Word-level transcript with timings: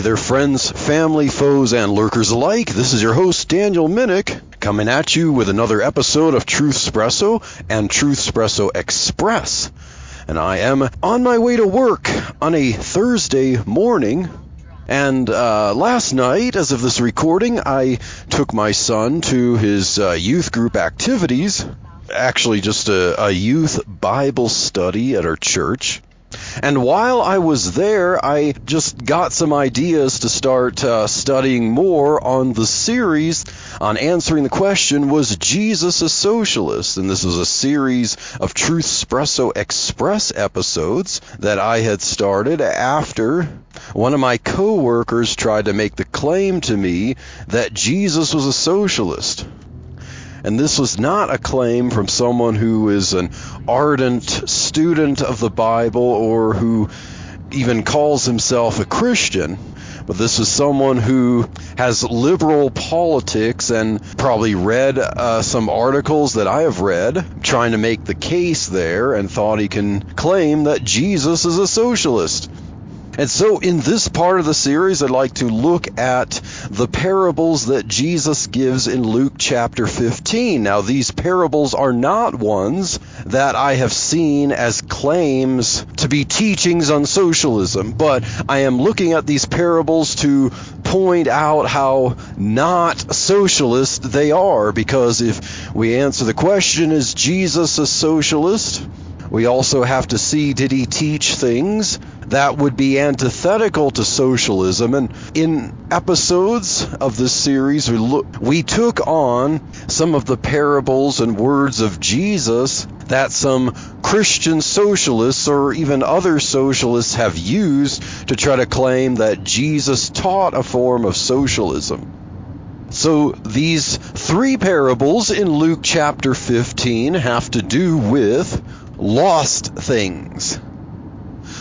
Hey 0.00 0.04
there, 0.04 0.16
friends, 0.16 0.70
family, 0.70 1.28
foes, 1.28 1.74
and 1.74 1.92
lurkers 1.92 2.30
alike. 2.30 2.70
This 2.70 2.94
is 2.94 3.02
your 3.02 3.12
host, 3.12 3.50
Daniel 3.50 3.86
Minnick, 3.86 4.40
coming 4.58 4.88
at 4.88 5.14
you 5.14 5.30
with 5.30 5.50
another 5.50 5.82
episode 5.82 6.32
of 6.32 6.46
Truthspresso 6.46 7.42
and 7.68 7.90
Truthspresso 7.90 8.70
Express. 8.74 9.70
And 10.26 10.38
I 10.38 10.60
am 10.60 10.88
on 11.02 11.22
my 11.22 11.36
way 11.36 11.56
to 11.56 11.66
work 11.66 12.08
on 12.40 12.54
a 12.54 12.72
Thursday 12.72 13.62
morning. 13.62 14.30
And 14.88 15.28
uh, 15.28 15.74
last 15.74 16.14
night, 16.14 16.56
as 16.56 16.72
of 16.72 16.80
this 16.80 17.02
recording, 17.02 17.60
I 17.60 17.96
took 18.30 18.54
my 18.54 18.72
son 18.72 19.20
to 19.20 19.58
his 19.58 19.98
uh, 19.98 20.12
youth 20.12 20.50
group 20.50 20.76
activities. 20.76 21.66
Actually, 22.10 22.62
just 22.62 22.88
a, 22.88 23.26
a 23.26 23.30
youth 23.30 23.80
Bible 23.86 24.48
study 24.48 25.16
at 25.16 25.26
our 25.26 25.36
church. 25.36 26.00
And 26.62 26.82
while 26.82 27.22
I 27.22 27.38
was 27.38 27.72
there, 27.72 28.24
I 28.24 28.52
just 28.64 29.04
got 29.04 29.32
some 29.32 29.52
ideas 29.52 30.20
to 30.20 30.28
start 30.28 30.82
uh, 30.82 31.06
studying 31.06 31.70
more 31.70 32.22
on 32.22 32.52
the 32.52 32.66
series 32.66 33.44
on 33.80 33.96
answering 33.96 34.44
the 34.44 34.50
question 34.50 35.10
Was 35.10 35.36
Jesus 35.36 36.02
a 36.02 36.08
socialist? 36.08 36.96
And 36.96 37.08
this 37.08 37.24
was 37.24 37.38
a 37.38 37.46
series 37.46 38.14
of 38.40 38.54
Truthspresso 38.54 39.56
Express 39.56 40.32
episodes 40.34 41.20
that 41.38 41.58
I 41.58 41.80
had 41.80 42.02
started 42.02 42.60
after 42.60 43.48
one 43.92 44.14
of 44.14 44.20
my 44.20 44.38
coworkers 44.38 45.36
tried 45.36 45.66
to 45.66 45.72
make 45.72 45.96
the 45.96 46.04
claim 46.04 46.60
to 46.62 46.76
me 46.76 47.16
that 47.48 47.72
Jesus 47.72 48.34
was 48.34 48.46
a 48.46 48.52
socialist. 48.52 49.46
And 50.42 50.58
this 50.58 50.78
was 50.78 50.98
not 50.98 51.32
a 51.32 51.38
claim 51.38 51.90
from 51.90 52.08
someone 52.08 52.54
who 52.54 52.88
is 52.88 53.12
an 53.12 53.30
ardent 53.68 54.24
student 54.24 55.22
of 55.22 55.40
the 55.40 55.50
Bible 55.50 56.02
or 56.02 56.54
who 56.54 56.88
even 57.52 57.82
calls 57.82 58.24
himself 58.24 58.78
a 58.80 58.84
Christian. 58.84 59.58
But 60.06 60.16
this 60.16 60.38
is 60.38 60.48
someone 60.48 60.96
who 60.96 61.48
has 61.76 62.02
liberal 62.02 62.70
politics 62.70 63.70
and 63.70 64.02
probably 64.16 64.54
read 64.54 64.98
uh, 64.98 65.42
some 65.42 65.68
articles 65.68 66.34
that 66.34 66.48
I 66.48 66.62
have 66.62 66.80
read 66.80 67.24
trying 67.42 67.72
to 67.72 67.78
make 67.78 68.04
the 68.04 68.14
case 68.14 68.66
there 68.66 69.12
and 69.12 69.30
thought 69.30 69.60
he 69.60 69.68
can 69.68 70.00
claim 70.00 70.64
that 70.64 70.82
Jesus 70.82 71.44
is 71.44 71.58
a 71.58 71.68
socialist. 71.68 72.50
And 73.20 73.28
so, 73.28 73.58
in 73.58 73.80
this 73.80 74.08
part 74.08 74.40
of 74.40 74.46
the 74.46 74.54
series, 74.54 75.02
I'd 75.02 75.10
like 75.10 75.34
to 75.34 75.44
look 75.44 75.98
at 75.98 76.40
the 76.70 76.88
parables 76.88 77.66
that 77.66 77.86
Jesus 77.86 78.46
gives 78.46 78.88
in 78.88 79.02
Luke 79.02 79.34
chapter 79.36 79.86
15. 79.86 80.62
Now, 80.62 80.80
these 80.80 81.10
parables 81.10 81.74
are 81.74 81.92
not 81.92 82.34
ones 82.34 82.98
that 83.26 83.56
I 83.56 83.74
have 83.74 83.92
seen 83.92 84.52
as 84.52 84.80
claims 84.80 85.84
to 85.98 86.08
be 86.08 86.24
teachings 86.24 86.88
on 86.88 87.04
socialism, 87.04 87.92
but 87.92 88.24
I 88.48 88.60
am 88.60 88.80
looking 88.80 89.12
at 89.12 89.26
these 89.26 89.44
parables 89.44 90.14
to 90.22 90.48
point 90.82 91.28
out 91.28 91.66
how 91.66 92.16
not 92.38 93.14
socialist 93.14 94.02
they 94.02 94.32
are, 94.32 94.72
because 94.72 95.20
if 95.20 95.74
we 95.74 95.96
answer 95.96 96.24
the 96.24 96.32
question, 96.32 96.90
is 96.90 97.12
Jesus 97.12 97.76
a 97.76 97.86
socialist? 97.86 98.82
We 99.30 99.46
also 99.46 99.84
have 99.84 100.08
to 100.08 100.18
see 100.18 100.54
did 100.54 100.72
he 100.72 100.86
teach 100.86 101.36
things 101.36 102.00
that 102.26 102.56
would 102.56 102.76
be 102.76 102.98
antithetical 102.98 103.92
to 103.92 104.04
socialism. 104.04 104.94
And 104.94 105.12
in 105.34 105.72
episodes 105.90 106.84
of 107.00 107.16
this 107.16 107.32
series, 107.32 107.88
we, 107.88 107.98
look, 107.98 108.40
we 108.40 108.64
took 108.64 109.06
on 109.06 109.72
some 109.88 110.16
of 110.16 110.24
the 110.24 110.36
parables 110.36 111.20
and 111.20 111.38
words 111.38 111.80
of 111.80 112.00
Jesus 112.00 112.88
that 113.06 113.30
some 113.30 113.72
Christian 114.02 114.62
socialists 114.62 115.46
or 115.46 115.72
even 115.74 116.02
other 116.02 116.40
socialists 116.40 117.14
have 117.14 117.38
used 117.38 118.02
to 118.28 118.36
try 118.36 118.56
to 118.56 118.66
claim 118.66 119.16
that 119.16 119.44
Jesus 119.44 120.10
taught 120.10 120.54
a 120.54 120.62
form 120.64 121.04
of 121.04 121.16
socialism. 121.16 122.16
So 122.90 123.30
these 123.30 123.96
three 123.96 124.56
parables 124.56 125.30
in 125.30 125.48
Luke 125.48 125.80
chapter 125.82 126.34
15 126.34 127.14
have 127.14 127.48
to 127.52 127.62
do 127.62 127.96
with 127.96 128.79
lost 129.00 129.74
things. 129.74 130.60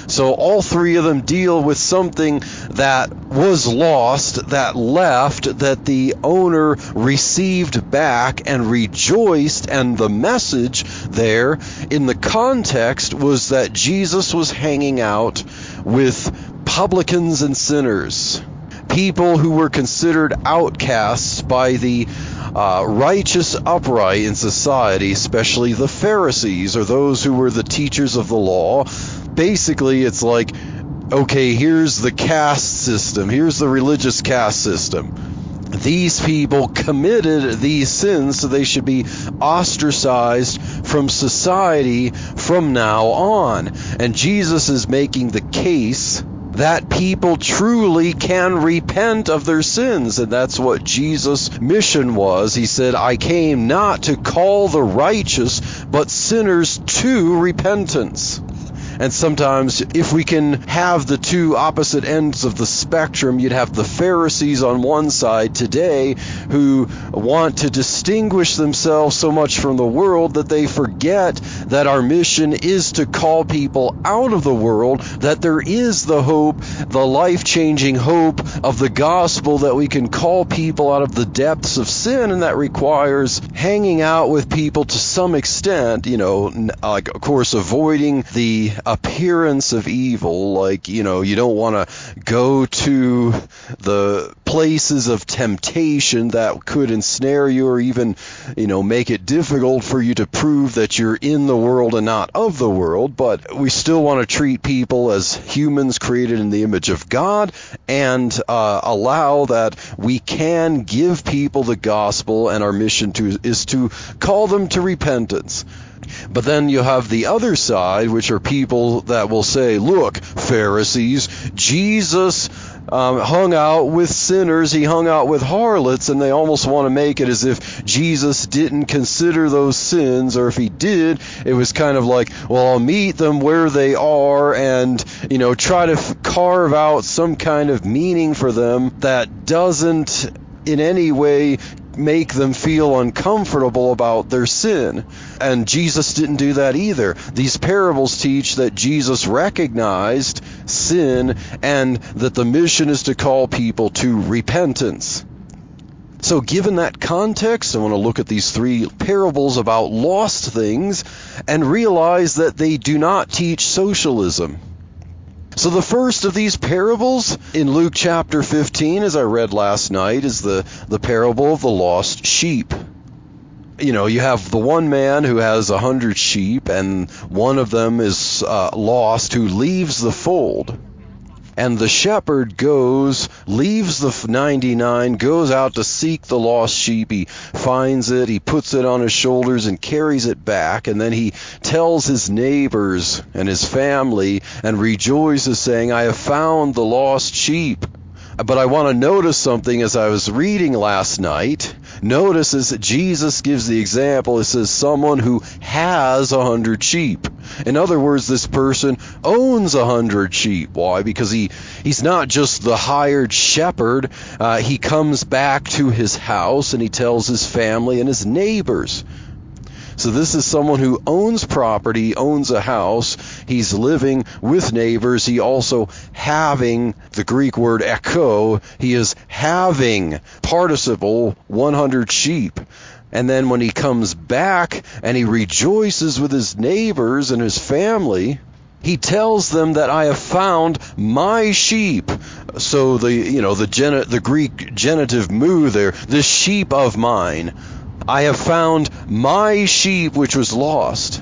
So 0.07 0.33
all 0.33 0.63
three 0.63 0.95
of 0.95 1.03
them 1.03 1.21
deal 1.21 1.61
with 1.61 1.77
something 1.77 2.41
that 2.71 3.15
was 3.15 3.67
lost, 3.67 4.49
that 4.49 4.75
left, 4.75 5.59
that 5.59 5.85
the 5.85 6.15
owner 6.23 6.77
received 6.95 7.91
back 7.91 8.41
and 8.47 8.71
rejoiced. 8.71 9.69
And 9.69 9.97
the 9.97 10.09
message 10.09 10.83
there 10.83 11.59
in 11.91 12.07
the 12.07 12.15
context 12.15 13.13
was 13.13 13.49
that 13.49 13.71
Jesus 13.71 14.33
was 14.33 14.49
hanging 14.49 14.99
out 14.99 15.43
with 15.83 16.65
publicans 16.65 17.43
and 17.43 17.55
sinners, 17.55 18.41
people 18.89 19.37
who 19.37 19.51
were 19.51 19.69
considered 19.69 20.33
outcasts 20.45 21.41
by 21.41 21.73
the 21.73 22.07
uh, 22.55 22.83
righteous 22.87 23.55
upright 23.55 24.23
in 24.23 24.35
society, 24.35 25.11
especially 25.11 25.73
the 25.73 25.87
Pharisees 25.87 26.75
or 26.75 26.83
those 26.83 27.23
who 27.23 27.33
were 27.33 27.51
the 27.51 27.63
teachers 27.63 28.15
of 28.15 28.27
the 28.27 28.35
law. 28.35 28.85
Basically, 29.33 30.03
it's 30.03 30.23
like, 30.23 30.51
okay, 31.11 31.53
here's 31.53 31.99
the 31.99 32.11
caste 32.11 32.83
system, 32.83 33.29
here's 33.29 33.59
the 33.59 33.67
religious 33.67 34.21
caste 34.21 34.63
system. 34.63 35.13
These 35.69 36.19
people 36.19 36.67
committed 36.67 37.59
these 37.59 37.89
sins, 37.89 38.39
so 38.39 38.47
they 38.47 38.63
should 38.63 38.85
be 38.85 39.05
ostracized 39.39 40.59
from 40.61 41.09
society 41.09 42.09
from 42.09 42.73
now 42.73 43.07
on. 43.07 43.67
And 43.99 44.15
Jesus 44.15 44.69
is 44.69 44.89
making 44.89 45.29
the 45.29 45.41
case 45.41 46.23
that 46.59 46.89
people 46.89 47.37
truly 47.37 48.11
can 48.11 48.53
repent 48.55 49.29
of 49.29 49.45
their 49.45 49.61
sins. 49.61 50.19
And 50.19 50.29
that's 50.29 50.59
what 50.59 50.83
Jesus' 50.83 51.59
mission 51.61 52.15
was. 52.15 52.53
He 52.53 52.65
said, 52.65 52.95
I 52.95 53.15
came 53.15 53.67
not 53.67 54.03
to 54.03 54.17
call 54.17 54.67
the 54.67 54.83
righteous, 54.83 55.61
but 55.85 56.09
sinners 56.09 56.77
to 56.99 57.39
repentance. 57.39 58.41
And 58.99 59.13
sometimes, 59.13 59.79
if 59.79 60.11
we 60.11 60.25
can 60.25 60.61
have 60.67 61.07
the 61.07 61.17
two 61.17 61.55
opposite 61.55 62.03
ends 62.03 62.43
of 62.43 62.57
the 62.57 62.65
spectrum, 62.65 63.39
you'd 63.39 63.53
have 63.53 63.73
the 63.73 63.85
Pharisees 63.85 64.61
on 64.61 64.81
one 64.81 65.09
side 65.09 65.55
today 65.55 66.15
who 66.51 66.89
want 67.11 67.59
to 67.59 67.69
distinguish 67.69 68.57
themselves 68.57 69.15
so 69.15 69.31
much 69.31 69.59
from 69.59 69.77
the 69.77 69.85
world 69.85 70.33
that 70.33 70.49
they 70.49 70.67
forget 70.67 71.35
that 71.67 71.87
our 71.87 72.01
mission 72.01 72.51
is 72.51 72.91
to 72.93 73.05
call 73.05 73.45
people 73.45 73.95
out 74.03 74.33
of 74.33 74.43
the 74.43 74.53
world, 74.53 74.99
that 75.21 75.41
there 75.41 75.61
is 75.61 76.05
the 76.05 76.21
hope, 76.21 76.57
the 76.59 77.05
life 77.05 77.45
changing 77.45 77.95
hope 77.95 78.41
of 78.65 78.79
the 78.79 78.89
gospel 78.89 79.59
that 79.59 79.75
we 79.75 79.87
can 79.87 80.09
call 80.09 80.43
people 80.43 80.91
out 80.91 81.03
of 81.03 81.15
the 81.15 81.25
depths 81.25 81.77
of 81.77 81.87
sin, 81.87 82.31
and 82.31 82.43
that 82.43 82.57
requires 82.57 83.41
hanging 83.53 84.01
out 84.01 84.29
with 84.29 84.49
people 84.53 84.83
to 84.83 84.97
some 84.97 85.35
extent, 85.35 86.05
you 86.05 86.17
know, 86.17 86.51
like, 86.83 87.07
of 87.07 87.21
course, 87.21 87.53
avoiding 87.53 88.25
the 88.33 88.73
appearance 88.89 89.71
of 89.73 89.87
evil. 89.87 90.53
Like, 90.53 90.87
you 90.87 91.03
know, 91.03 91.21
you 91.21 91.35
don't 91.35 91.55
want 91.55 91.87
to 91.87 92.19
go 92.21 92.65
to 92.65 93.31
the 93.79 94.33
places 94.45 95.07
of 95.07 95.27
temptation 95.27 96.29
that 96.29 96.65
could 96.65 96.89
ensnare 96.89 97.47
you 97.47 97.67
or 97.67 97.79
even, 97.79 98.15
you 98.57 98.65
know, 98.65 98.81
make 98.81 99.11
it 99.11 99.25
difficult 99.25 99.83
for 99.83 100.01
you 100.01 100.15
to 100.15 100.25
prove 100.25 100.75
that 100.75 100.97
you're 100.97 101.15
in 101.15 101.45
the 101.45 101.55
world 101.55 101.93
and 101.93 102.05
not 102.05 102.31
of 102.33 102.57
the 102.57 102.69
world. 102.69 103.15
But 103.15 103.53
we 103.55 103.69
still 103.69 104.01
want 104.01 104.27
to 104.27 104.35
treat 104.35 104.63
people 104.63 105.11
as 105.11 105.35
humans 105.35 105.99
created 105.99 106.39
in 106.39 106.49
the 106.49 106.63
image 106.63 106.89
of 106.89 107.07
God 107.07 107.51
and 107.87 108.35
uh, 108.47 108.81
allow 108.83 109.45
that 109.45 109.75
we 109.97 110.17
can 110.17 110.81
give 110.83 111.23
people 111.23 111.63
the 111.63 111.75
gospel 111.75 112.49
and 112.49 112.63
our 112.63 112.73
mission 112.73 113.13
to 113.13 113.37
is 113.43 113.65
to 113.67 113.89
call 114.19 114.47
them 114.47 114.67
to 114.69 114.81
repentance. 114.81 115.63
But 116.29 116.45
then 116.45 116.69
you 116.69 116.81
have 116.81 117.09
the 117.09 117.27
other 117.27 117.55
side, 117.55 118.09
which 118.09 118.31
are 118.31 118.39
people 118.39 119.01
that 119.01 119.29
will 119.29 119.43
say, 119.43 119.77
look, 119.77 120.17
Pharisees, 120.17 121.27
Jesus 121.55 122.49
um, 122.91 123.19
hung 123.19 123.53
out 123.53 123.85
with 123.85 124.09
sinners, 124.09 124.71
he 124.71 124.83
hung 124.83 125.07
out 125.07 125.27
with 125.27 125.41
harlots, 125.41 126.09
and 126.09 126.21
they 126.21 126.31
almost 126.31 126.67
want 126.67 126.85
to 126.85 126.89
make 126.89 127.19
it 127.19 127.29
as 127.29 127.45
if 127.45 127.85
Jesus 127.85 128.45
didn't 128.47 128.85
consider 128.85 129.49
those 129.49 129.77
sins, 129.77 130.37
or 130.37 130.47
if 130.47 130.57
he 130.57 130.69
did, 130.69 131.19
it 131.45 131.53
was 131.53 131.71
kind 131.71 131.97
of 131.97 132.05
like, 132.05 132.31
well, 132.49 132.67
I'll 132.67 132.79
meet 132.79 133.17
them 133.17 133.39
where 133.39 133.69
they 133.69 133.95
are 133.95 134.55
and, 134.55 135.03
you 135.29 135.37
know, 135.37 135.55
try 135.55 135.85
to 135.85 135.93
f- 135.93 136.23
carve 136.23 136.73
out 136.73 137.03
some 137.03 137.35
kind 137.35 137.69
of 137.69 137.85
meaning 137.85 138.33
for 138.33 138.51
them 138.51 138.91
that 138.99 139.45
doesn't 139.45 140.31
in 140.65 140.79
any 140.79 141.11
way 141.11 141.57
make 141.97 142.33
them 142.33 142.53
feel 142.53 142.99
uncomfortable 142.99 143.91
about 143.91 144.29
their 144.29 144.45
sin. 144.45 145.05
And 145.41 145.67
Jesus 145.67 146.13
didn't 146.13 146.37
do 146.37 146.53
that 146.53 146.75
either. 146.75 147.15
These 147.33 147.57
parables 147.57 148.21
teach 148.21 148.55
that 148.55 148.73
Jesus 148.73 149.27
recognized 149.27 150.41
sin 150.65 151.35
and 151.61 151.97
that 151.97 152.33
the 152.33 152.45
mission 152.45 152.89
is 152.89 153.03
to 153.03 153.15
call 153.15 153.47
people 153.47 153.89
to 153.91 154.21
repentance. 154.21 155.25
So, 156.21 156.41
given 156.41 156.75
that 156.77 156.99
context, 156.99 157.75
I 157.75 157.79
want 157.79 157.93
to 157.93 157.97
look 157.97 158.19
at 158.19 158.27
these 158.27 158.51
three 158.51 158.87
parables 158.87 159.57
about 159.57 159.91
lost 159.91 160.51
things 160.51 161.05
and 161.47 161.65
realize 161.65 162.35
that 162.35 162.57
they 162.57 162.75
do 162.75 162.97
not 162.97 163.31
teach 163.31 163.65
socialism. 163.65 164.59
So, 165.59 165.69
the 165.69 165.81
first 165.81 166.23
of 166.23 166.33
these 166.33 166.55
parables 166.55 167.37
in 167.53 167.73
Luke 167.73 167.91
chapter 167.93 168.43
15, 168.43 169.03
as 169.03 169.17
I 169.17 169.23
read 169.23 169.51
last 169.51 169.91
night, 169.91 170.23
is 170.23 170.41
the, 170.41 170.65
the 170.87 170.99
parable 170.99 171.51
of 171.51 171.59
the 171.59 171.67
lost 171.67 172.25
sheep. 172.25 172.73
You 173.77 173.91
know, 173.91 174.05
you 174.05 174.21
have 174.21 174.49
the 174.49 174.57
one 174.57 174.89
man 174.89 175.25
who 175.25 175.35
has 175.35 175.69
a 175.69 175.77
hundred 175.77 176.17
sheep, 176.17 176.69
and 176.69 177.11
one 177.27 177.57
of 177.57 177.71
them 177.71 177.99
is 177.99 178.41
uh, 178.41 178.69
lost 178.73 179.33
who 179.33 179.49
leaves 179.49 179.99
the 179.99 180.13
fold. 180.13 180.79
And 181.59 181.77
the 181.77 181.89
shepherd 181.89 182.55
goes, 182.55 183.27
leaves 183.45 183.99
the 183.99 184.31
99, 184.31 185.17
goes 185.17 185.51
out 185.51 185.75
to 185.75 185.83
seek 185.83 186.21
the 186.21 186.39
lost 186.39 186.73
sheep. 186.73 187.11
He 187.11 187.25
finds 187.25 188.11
it, 188.11 188.29
he 188.29 188.39
puts 188.39 188.73
it 188.73 188.85
on 188.85 189.01
his 189.01 189.11
shoulders 189.11 189.65
and 189.65 189.81
carries 189.81 190.25
it 190.25 190.45
back. 190.45 190.87
And 190.87 191.01
then 191.01 191.11
he 191.11 191.33
tells 191.61 192.05
his 192.05 192.29
neighbors 192.29 193.21
and 193.33 193.49
his 193.49 193.65
family 193.65 194.41
and 194.63 194.79
rejoices, 194.79 195.59
saying, 195.59 195.91
I 195.91 196.03
have 196.03 196.15
found 196.15 196.75
the 196.75 196.85
lost 196.85 197.35
sheep. 197.35 197.85
But 198.45 198.57
I 198.57 198.67
want 198.67 198.87
to 198.87 198.93
notice 198.93 199.37
something 199.37 199.81
as 199.81 199.97
I 199.97 200.07
was 200.07 200.31
reading 200.31 200.71
last 200.71 201.19
night. 201.19 201.75
Notice 202.01 202.53
as 202.53 202.71
Jesus 202.77 203.41
gives 203.41 203.67
the 203.67 203.81
example, 203.81 204.39
it 204.39 204.45
says 204.45 204.69
someone 204.69 205.19
who 205.19 205.43
has 205.59 206.31
a 206.31 206.45
hundred 206.45 206.81
sheep. 206.81 207.27
In 207.65 207.75
other 207.75 207.99
words, 207.99 208.27
this 208.27 208.47
person 208.47 208.97
owns 209.25 209.75
a 209.75 209.85
hundred 209.85 210.33
sheep. 210.33 210.69
Why? 210.71 211.03
Because 211.03 211.31
he, 211.31 211.51
he's 211.83 212.01
not 212.01 212.29
just 212.29 212.63
the 212.63 212.77
hired 212.77 213.33
shepherd. 213.33 214.09
Uh, 214.39 214.59
he 214.59 214.77
comes 214.77 215.25
back 215.25 215.65
to 215.71 215.89
his 215.89 216.15
house 216.15 216.71
and 216.71 216.81
he 216.81 216.87
tells 216.87 217.27
his 217.27 217.45
family 217.45 217.99
and 217.99 218.07
his 218.07 218.25
neighbors. 218.25 219.03
So 219.99 220.11
this 220.11 220.33
is 220.33 220.45
someone 220.45 220.79
who 220.79 221.03
owns 221.05 221.43
property, 221.43 222.15
owns 222.15 222.51
a 222.51 222.61
house. 222.61 223.17
He's 223.47 223.73
living 223.73 224.23
with 224.41 224.71
neighbors. 224.71 225.25
He 225.25 225.41
also 225.41 225.89
having 226.13 226.95
the 227.11 227.25
Greek 227.25 227.57
word 227.57 227.81
echo. 227.81 228.61
He 228.79 228.93
is 228.93 229.13
having 229.27 230.21
participle 230.41 231.35
100 231.47 232.09
sheep. 232.13 232.61
And 233.11 233.29
then 233.29 233.49
when 233.49 233.59
he 233.59 233.71
comes 233.71 234.13
back 234.13 234.83
and 235.03 235.17
he 235.17 235.25
rejoices 235.25 236.17
with 236.17 236.31
his 236.31 236.57
neighbors 236.57 237.31
and 237.31 237.41
his 237.41 237.57
family, 237.57 238.39
he 238.81 238.95
tells 238.95 239.49
them 239.49 239.73
that 239.73 239.89
I 239.89 240.05
have 240.05 240.19
found 240.19 240.79
my 240.95 241.51
sheep. 241.51 242.09
So 242.57 242.97
the 242.97 243.11
you 243.13 243.41
know 243.41 243.53
the 243.53 243.67
gen- 243.67 244.09
the 244.09 244.21
Greek 244.21 244.73
genitive 244.73 245.29
mu 245.29 245.69
there, 245.69 245.91
this 245.91 246.25
sheep 246.25 246.71
of 246.71 246.95
mine. 246.95 247.53
I 248.09 248.23
have 248.23 248.37
found 248.37 248.89
my 249.07 249.65
sheep 249.65 250.15
which 250.15 250.35
was 250.35 250.51
lost. 250.51 251.21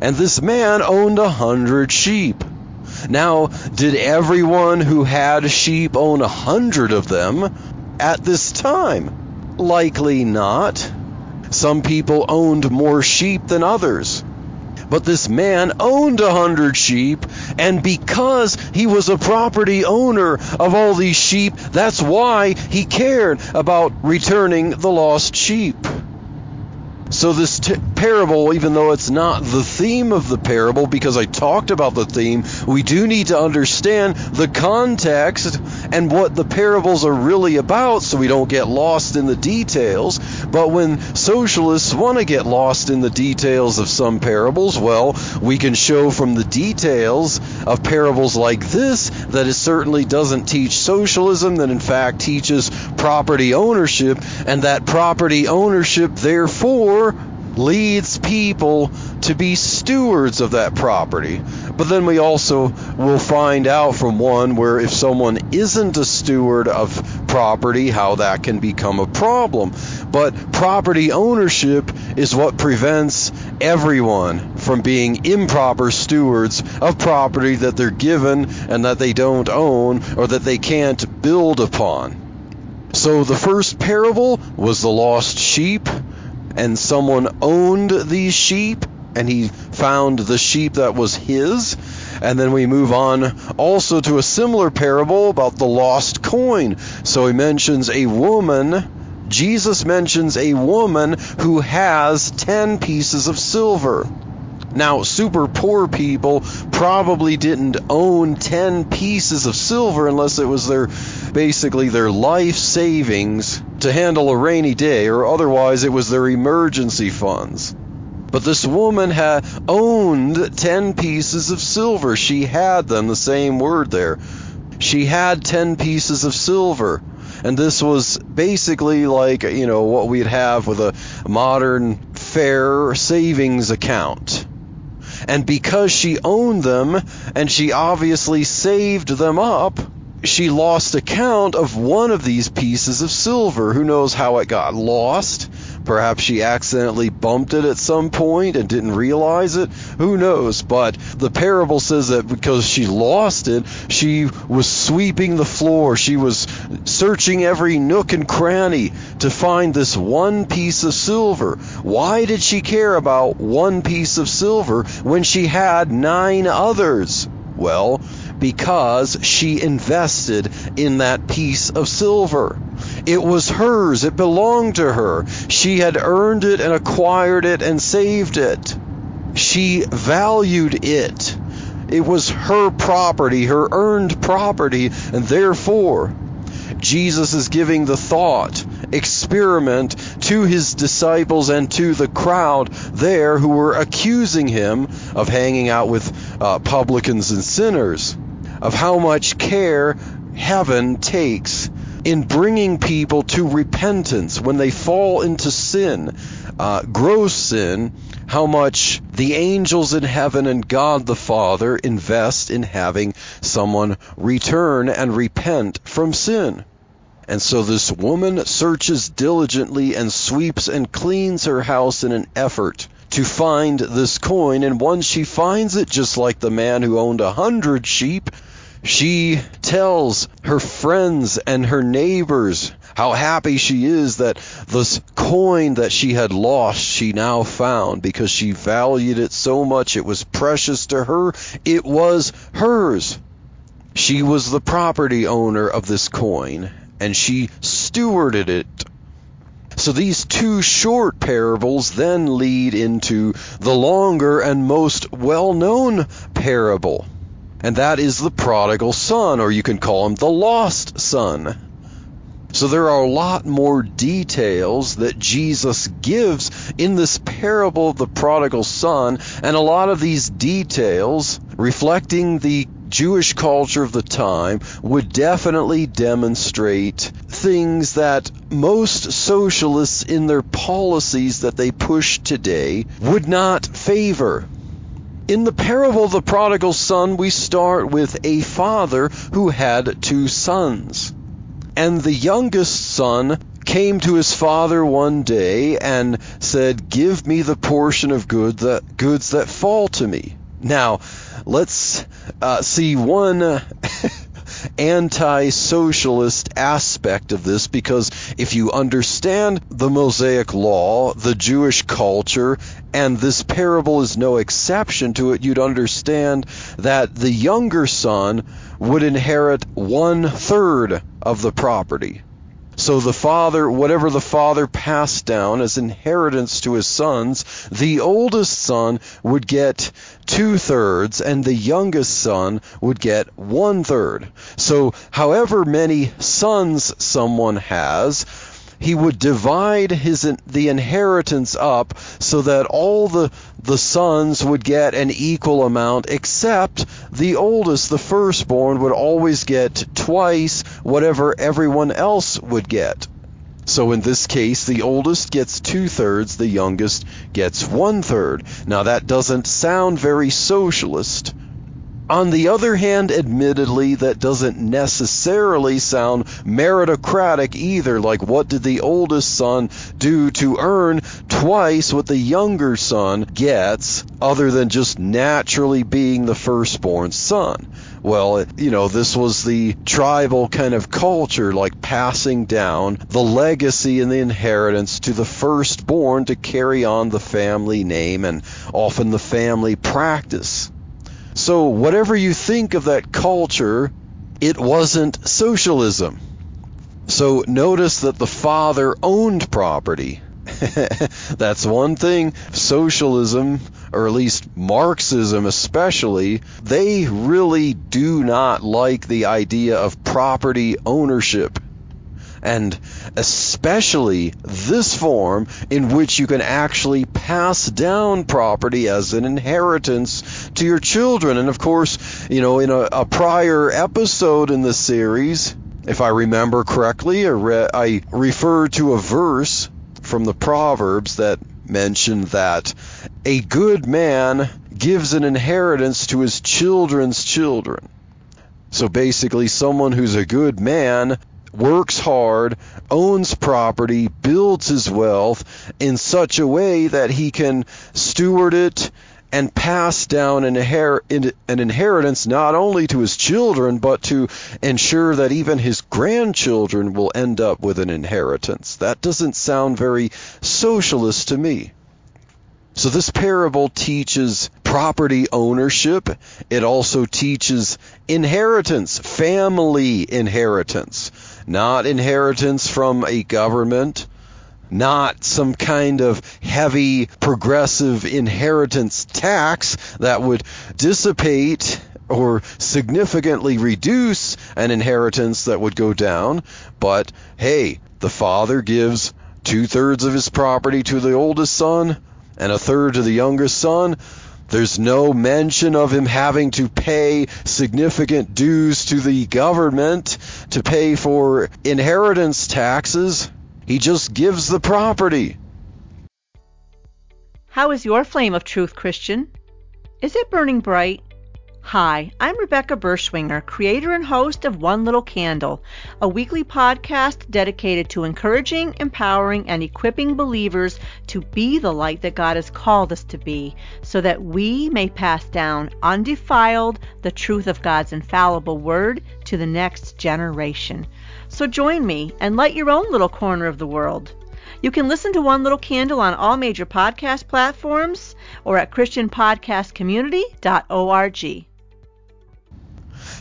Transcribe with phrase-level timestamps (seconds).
[0.00, 2.44] And this man owned a hundred sheep.
[3.08, 9.56] Now, did everyone who had sheep own a hundred of them at this time?
[9.58, 10.88] Likely not.
[11.50, 14.22] Some people owned more sheep than others.
[14.88, 17.26] But this man owned a hundred sheep,
[17.58, 23.40] and because he was a property owner of all these sheep, that's why he cared
[23.52, 25.76] about returning the lost sheep.
[27.14, 31.26] So, this t- parable, even though it's not the theme of the parable, because I
[31.26, 35.60] talked about the theme, we do need to understand the context
[35.94, 40.18] and what the parables are really about so we don't get lost in the details.
[40.44, 45.56] But when socialists want to get lost in the details of some parables, well, we
[45.56, 51.56] can show from the details of parables like this that it certainly doesn't teach socialism,
[51.56, 54.18] that in fact teaches property ownership,
[54.48, 57.14] and that property ownership, therefore,
[57.56, 58.90] leads people
[59.22, 61.40] to be stewards of that property.
[61.76, 66.68] But then we also will find out from one where if someone isn't a steward
[66.68, 69.72] of property, how that can become a problem.
[70.10, 77.90] But property ownership is what prevents everyone from being improper stewards of property that they're
[77.90, 82.24] given and that they don't own or that they can't build upon.
[82.92, 85.88] So the first parable was the lost sheep
[86.56, 88.84] and someone owned these sheep
[89.16, 91.76] and he found the sheep that was his.
[92.20, 96.78] And then we move on also to a similar parable about the lost coin.
[97.04, 104.08] So he mentions a woman, Jesus mentions a woman who has 10 pieces of silver.
[104.74, 106.40] Now, super poor people
[106.72, 110.88] probably didn't own 10 pieces of silver unless it was their
[111.32, 117.10] basically their life savings to handle a rainy day, or otherwise it was their emergency
[117.10, 117.74] funds.
[118.32, 122.16] But this woman had owned 10 pieces of silver.
[122.16, 124.18] She had them, the same word there.
[124.80, 127.00] She had 10 pieces of silver.
[127.44, 130.94] And this was basically like, you know, what we'd have with a
[131.28, 134.46] modern fair savings account.
[135.26, 137.00] And because she owned them
[137.34, 139.78] and she obviously saved them up,
[140.24, 143.72] she lost account of one of these pieces of silver.
[143.72, 145.50] Who knows how it got lost?
[145.84, 149.70] Perhaps she accidentally bumped it at some point and didn't realize it.
[149.98, 150.62] Who knows?
[150.62, 155.96] But the parable says that because she lost it, she was sweeping the floor.
[155.96, 156.46] She was
[156.84, 161.56] searching every nook and cranny to find this one piece of silver.
[161.82, 167.28] Why did she care about one piece of silver when she had nine others?
[167.56, 168.00] Well,
[168.38, 172.58] because she invested in that piece of silver.
[173.06, 175.26] It was hers, it belonged to her.
[175.48, 178.74] She had earned it and acquired it and saved it.
[179.34, 181.36] She valued it.
[181.88, 186.14] It was her property, her earned property, and therefore,
[186.78, 193.48] Jesus is giving the thought experiment to his disciples and to the crowd there who
[193.48, 198.16] were accusing him of hanging out with uh, publicans and sinners,
[198.62, 199.96] of how much care
[200.34, 201.70] heaven takes
[202.04, 206.12] in bringing people to repentance when they fall into sin,
[206.58, 207.92] uh, gross sin,
[208.26, 214.88] how much the angels in heaven and God the Father invest in having someone return
[214.88, 216.64] and repent from sin.
[217.26, 222.86] And so this woman searches diligently and sweeps and cleans her house in an effort
[223.10, 224.62] to find this coin.
[224.62, 228.30] And once she finds it, just like the man who owned a hundred sheep,
[228.84, 234.36] she tells her friends and her neighbors how happy she is that
[234.68, 239.96] this coin that she had lost she now found because she valued it so much.
[239.96, 241.32] It was precious to her.
[241.64, 243.18] It was hers.
[243.94, 248.66] She was the property owner of this coin and she stewarded it.
[249.76, 257.06] So these two short parables then lead into the longer and most well-known parable
[257.64, 261.56] and that is the prodigal son, or you can call him the lost son.
[262.52, 268.06] So there are a lot more details that Jesus gives in this parable of the
[268.06, 274.60] prodigal son, and a lot of these details, reflecting the Jewish culture of the time,
[274.82, 283.26] would definitely demonstrate things that most socialists in their policies that they push today would
[283.26, 284.46] not favor.
[285.26, 290.28] In the parable of the prodigal son, we start with a father who had two
[290.28, 291.14] sons.
[291.74, 297.56] And the youngest son came to his father one day and said, Give me the
[297.56, 300.36] portion of good that, goods that fall to me.
[300.60, 301.00] Now,
[301.46, 302.04] let's
[302.42, 303.40] uh, see one
[304.78, 312.58] anti socialist aspect of this because if you understand the Mosaic law, the Jewish culture,
[312.92, 316.46] and this parable is no exception to it, you'd understand
[316.78, 318.44] that the younger son
[318.78, 322.22] would inherit one third of the property.
[322.76, 328.58] So the father, whatever the father passed down as inheritance to his sons, the oldest
[328.58, 329.90] son would get
[330.26, 334.28] two thirds and the youngest son would get one third.
[334.56, 338.26] So however many sons someone has,
[338.78, 343.30] he would divide his the inheritance up so that all the
[343.62, 349.84] the sons would get an equal amount except the oldest the firstborn would always get
[349.94, 353.06] twice whatever everyone else would get
[353.66, 358.44] so in this case, the oldest gets two thirds, the youngest gets one third.
[358.66, 361.34] Now that doesn't sound very socialist,
[362.08, 368.00] on the other hand, admittedly, that doesn't necessarily sound meritocratic either.
[368.00, 374.04] Like, what did the oldest son do to earn twice what the younger son gets,
[374.20, 377.66] other than just naturally being the firstborn son?
[378.02, 384.00] Well, you know, this was the tribal kind of culture, like passing down the legacy
[384.00, 388.42] and the inheritance to the firstborn to carry on the family name and
[388.74, 390.70] often the family practice.
[391.34, 393.90] So, whatever you think of that culture,
[394.40, 396.20] it wasn't socialism.
[397.08, 400.20] So, notice that the father owned property.
[400.44, 402.34] That's one thing.
[402.52, 403.60] Socialism,
[403.92, 411.58] or at least Marxism especially, they really do not like the idea of property ownership
[412.44, 412.78] and
[413.16, 420.64] especially this form in which you can actually pass down property as an inheritance to
[420.64, 421.38] your children.
[421.38, 426.08] And of course, you know, in a, a prior episode in the series, if I
[426.08, 429.70] remember correctly, I, re- I referred to a verse
[430.02, 432.74] from the Proverbs that mentioned that
[433.24, 437.88] a good man gives an inheritance to his children's children.
[438.70, 441.18] So basically, someone who's a good man
[441.56, 442.56] works hard,
[442.90, 448.90] owns property, builds his wealth in such a way that he can steward it
[449.34, 454.28] and pass down an, an, inheritance not only to his children, but to
[454.62, 458.76] ensure that even his grandchildren will end up with an inheritance.
[458.76, 461.72] That doesn't sound very socialist to me.
[462.74, 466.08] So this parable teaches property ownership.
[466.50, 471.10] It also teaches inheritance, family inheritance,
[471.46, 474.06] not inheritance from a government,
[474.70, 480.42] not some kind of heavy progressive inheritance tax that would
[480.76, 486.42] dissipate or significantly reduce an inheritance that would go down.
[486.80, 491.98] But hey, the father gives two thirds of his property to the oldest son
[492.36, 493.96] and a third to the youngest son.
[494.54, 500.16] There's no mention of him having to pay significant dues to the government
[500.50, 503.32] to pay for inheritance taxes.
[503.66, 505.38] He just gives the property.
[507.48, 509.26] How is your flame of truth, Christian?
[510.00, 511.02] Is it burning bright?
[511.68, 515.62] Hi, I'm Rebecca Berschwinger, creator and host of One Little Candle,
[516.00, 522.14] a weekly podcast dedicated to encouraging, empowering, and equipping believers to be the light that
[522.14, 527.46] God has called us to be, so that we may pass down undefiled the truth
[527.46, 530.86] of God's infallible word to the next generation.
[531.28, 534.12] So join me and light your own little corner of the world.
[534.60, 541.46] You can listen to One Little Candle on all major podcast platforms or at ChristianPodcastCommunity.org.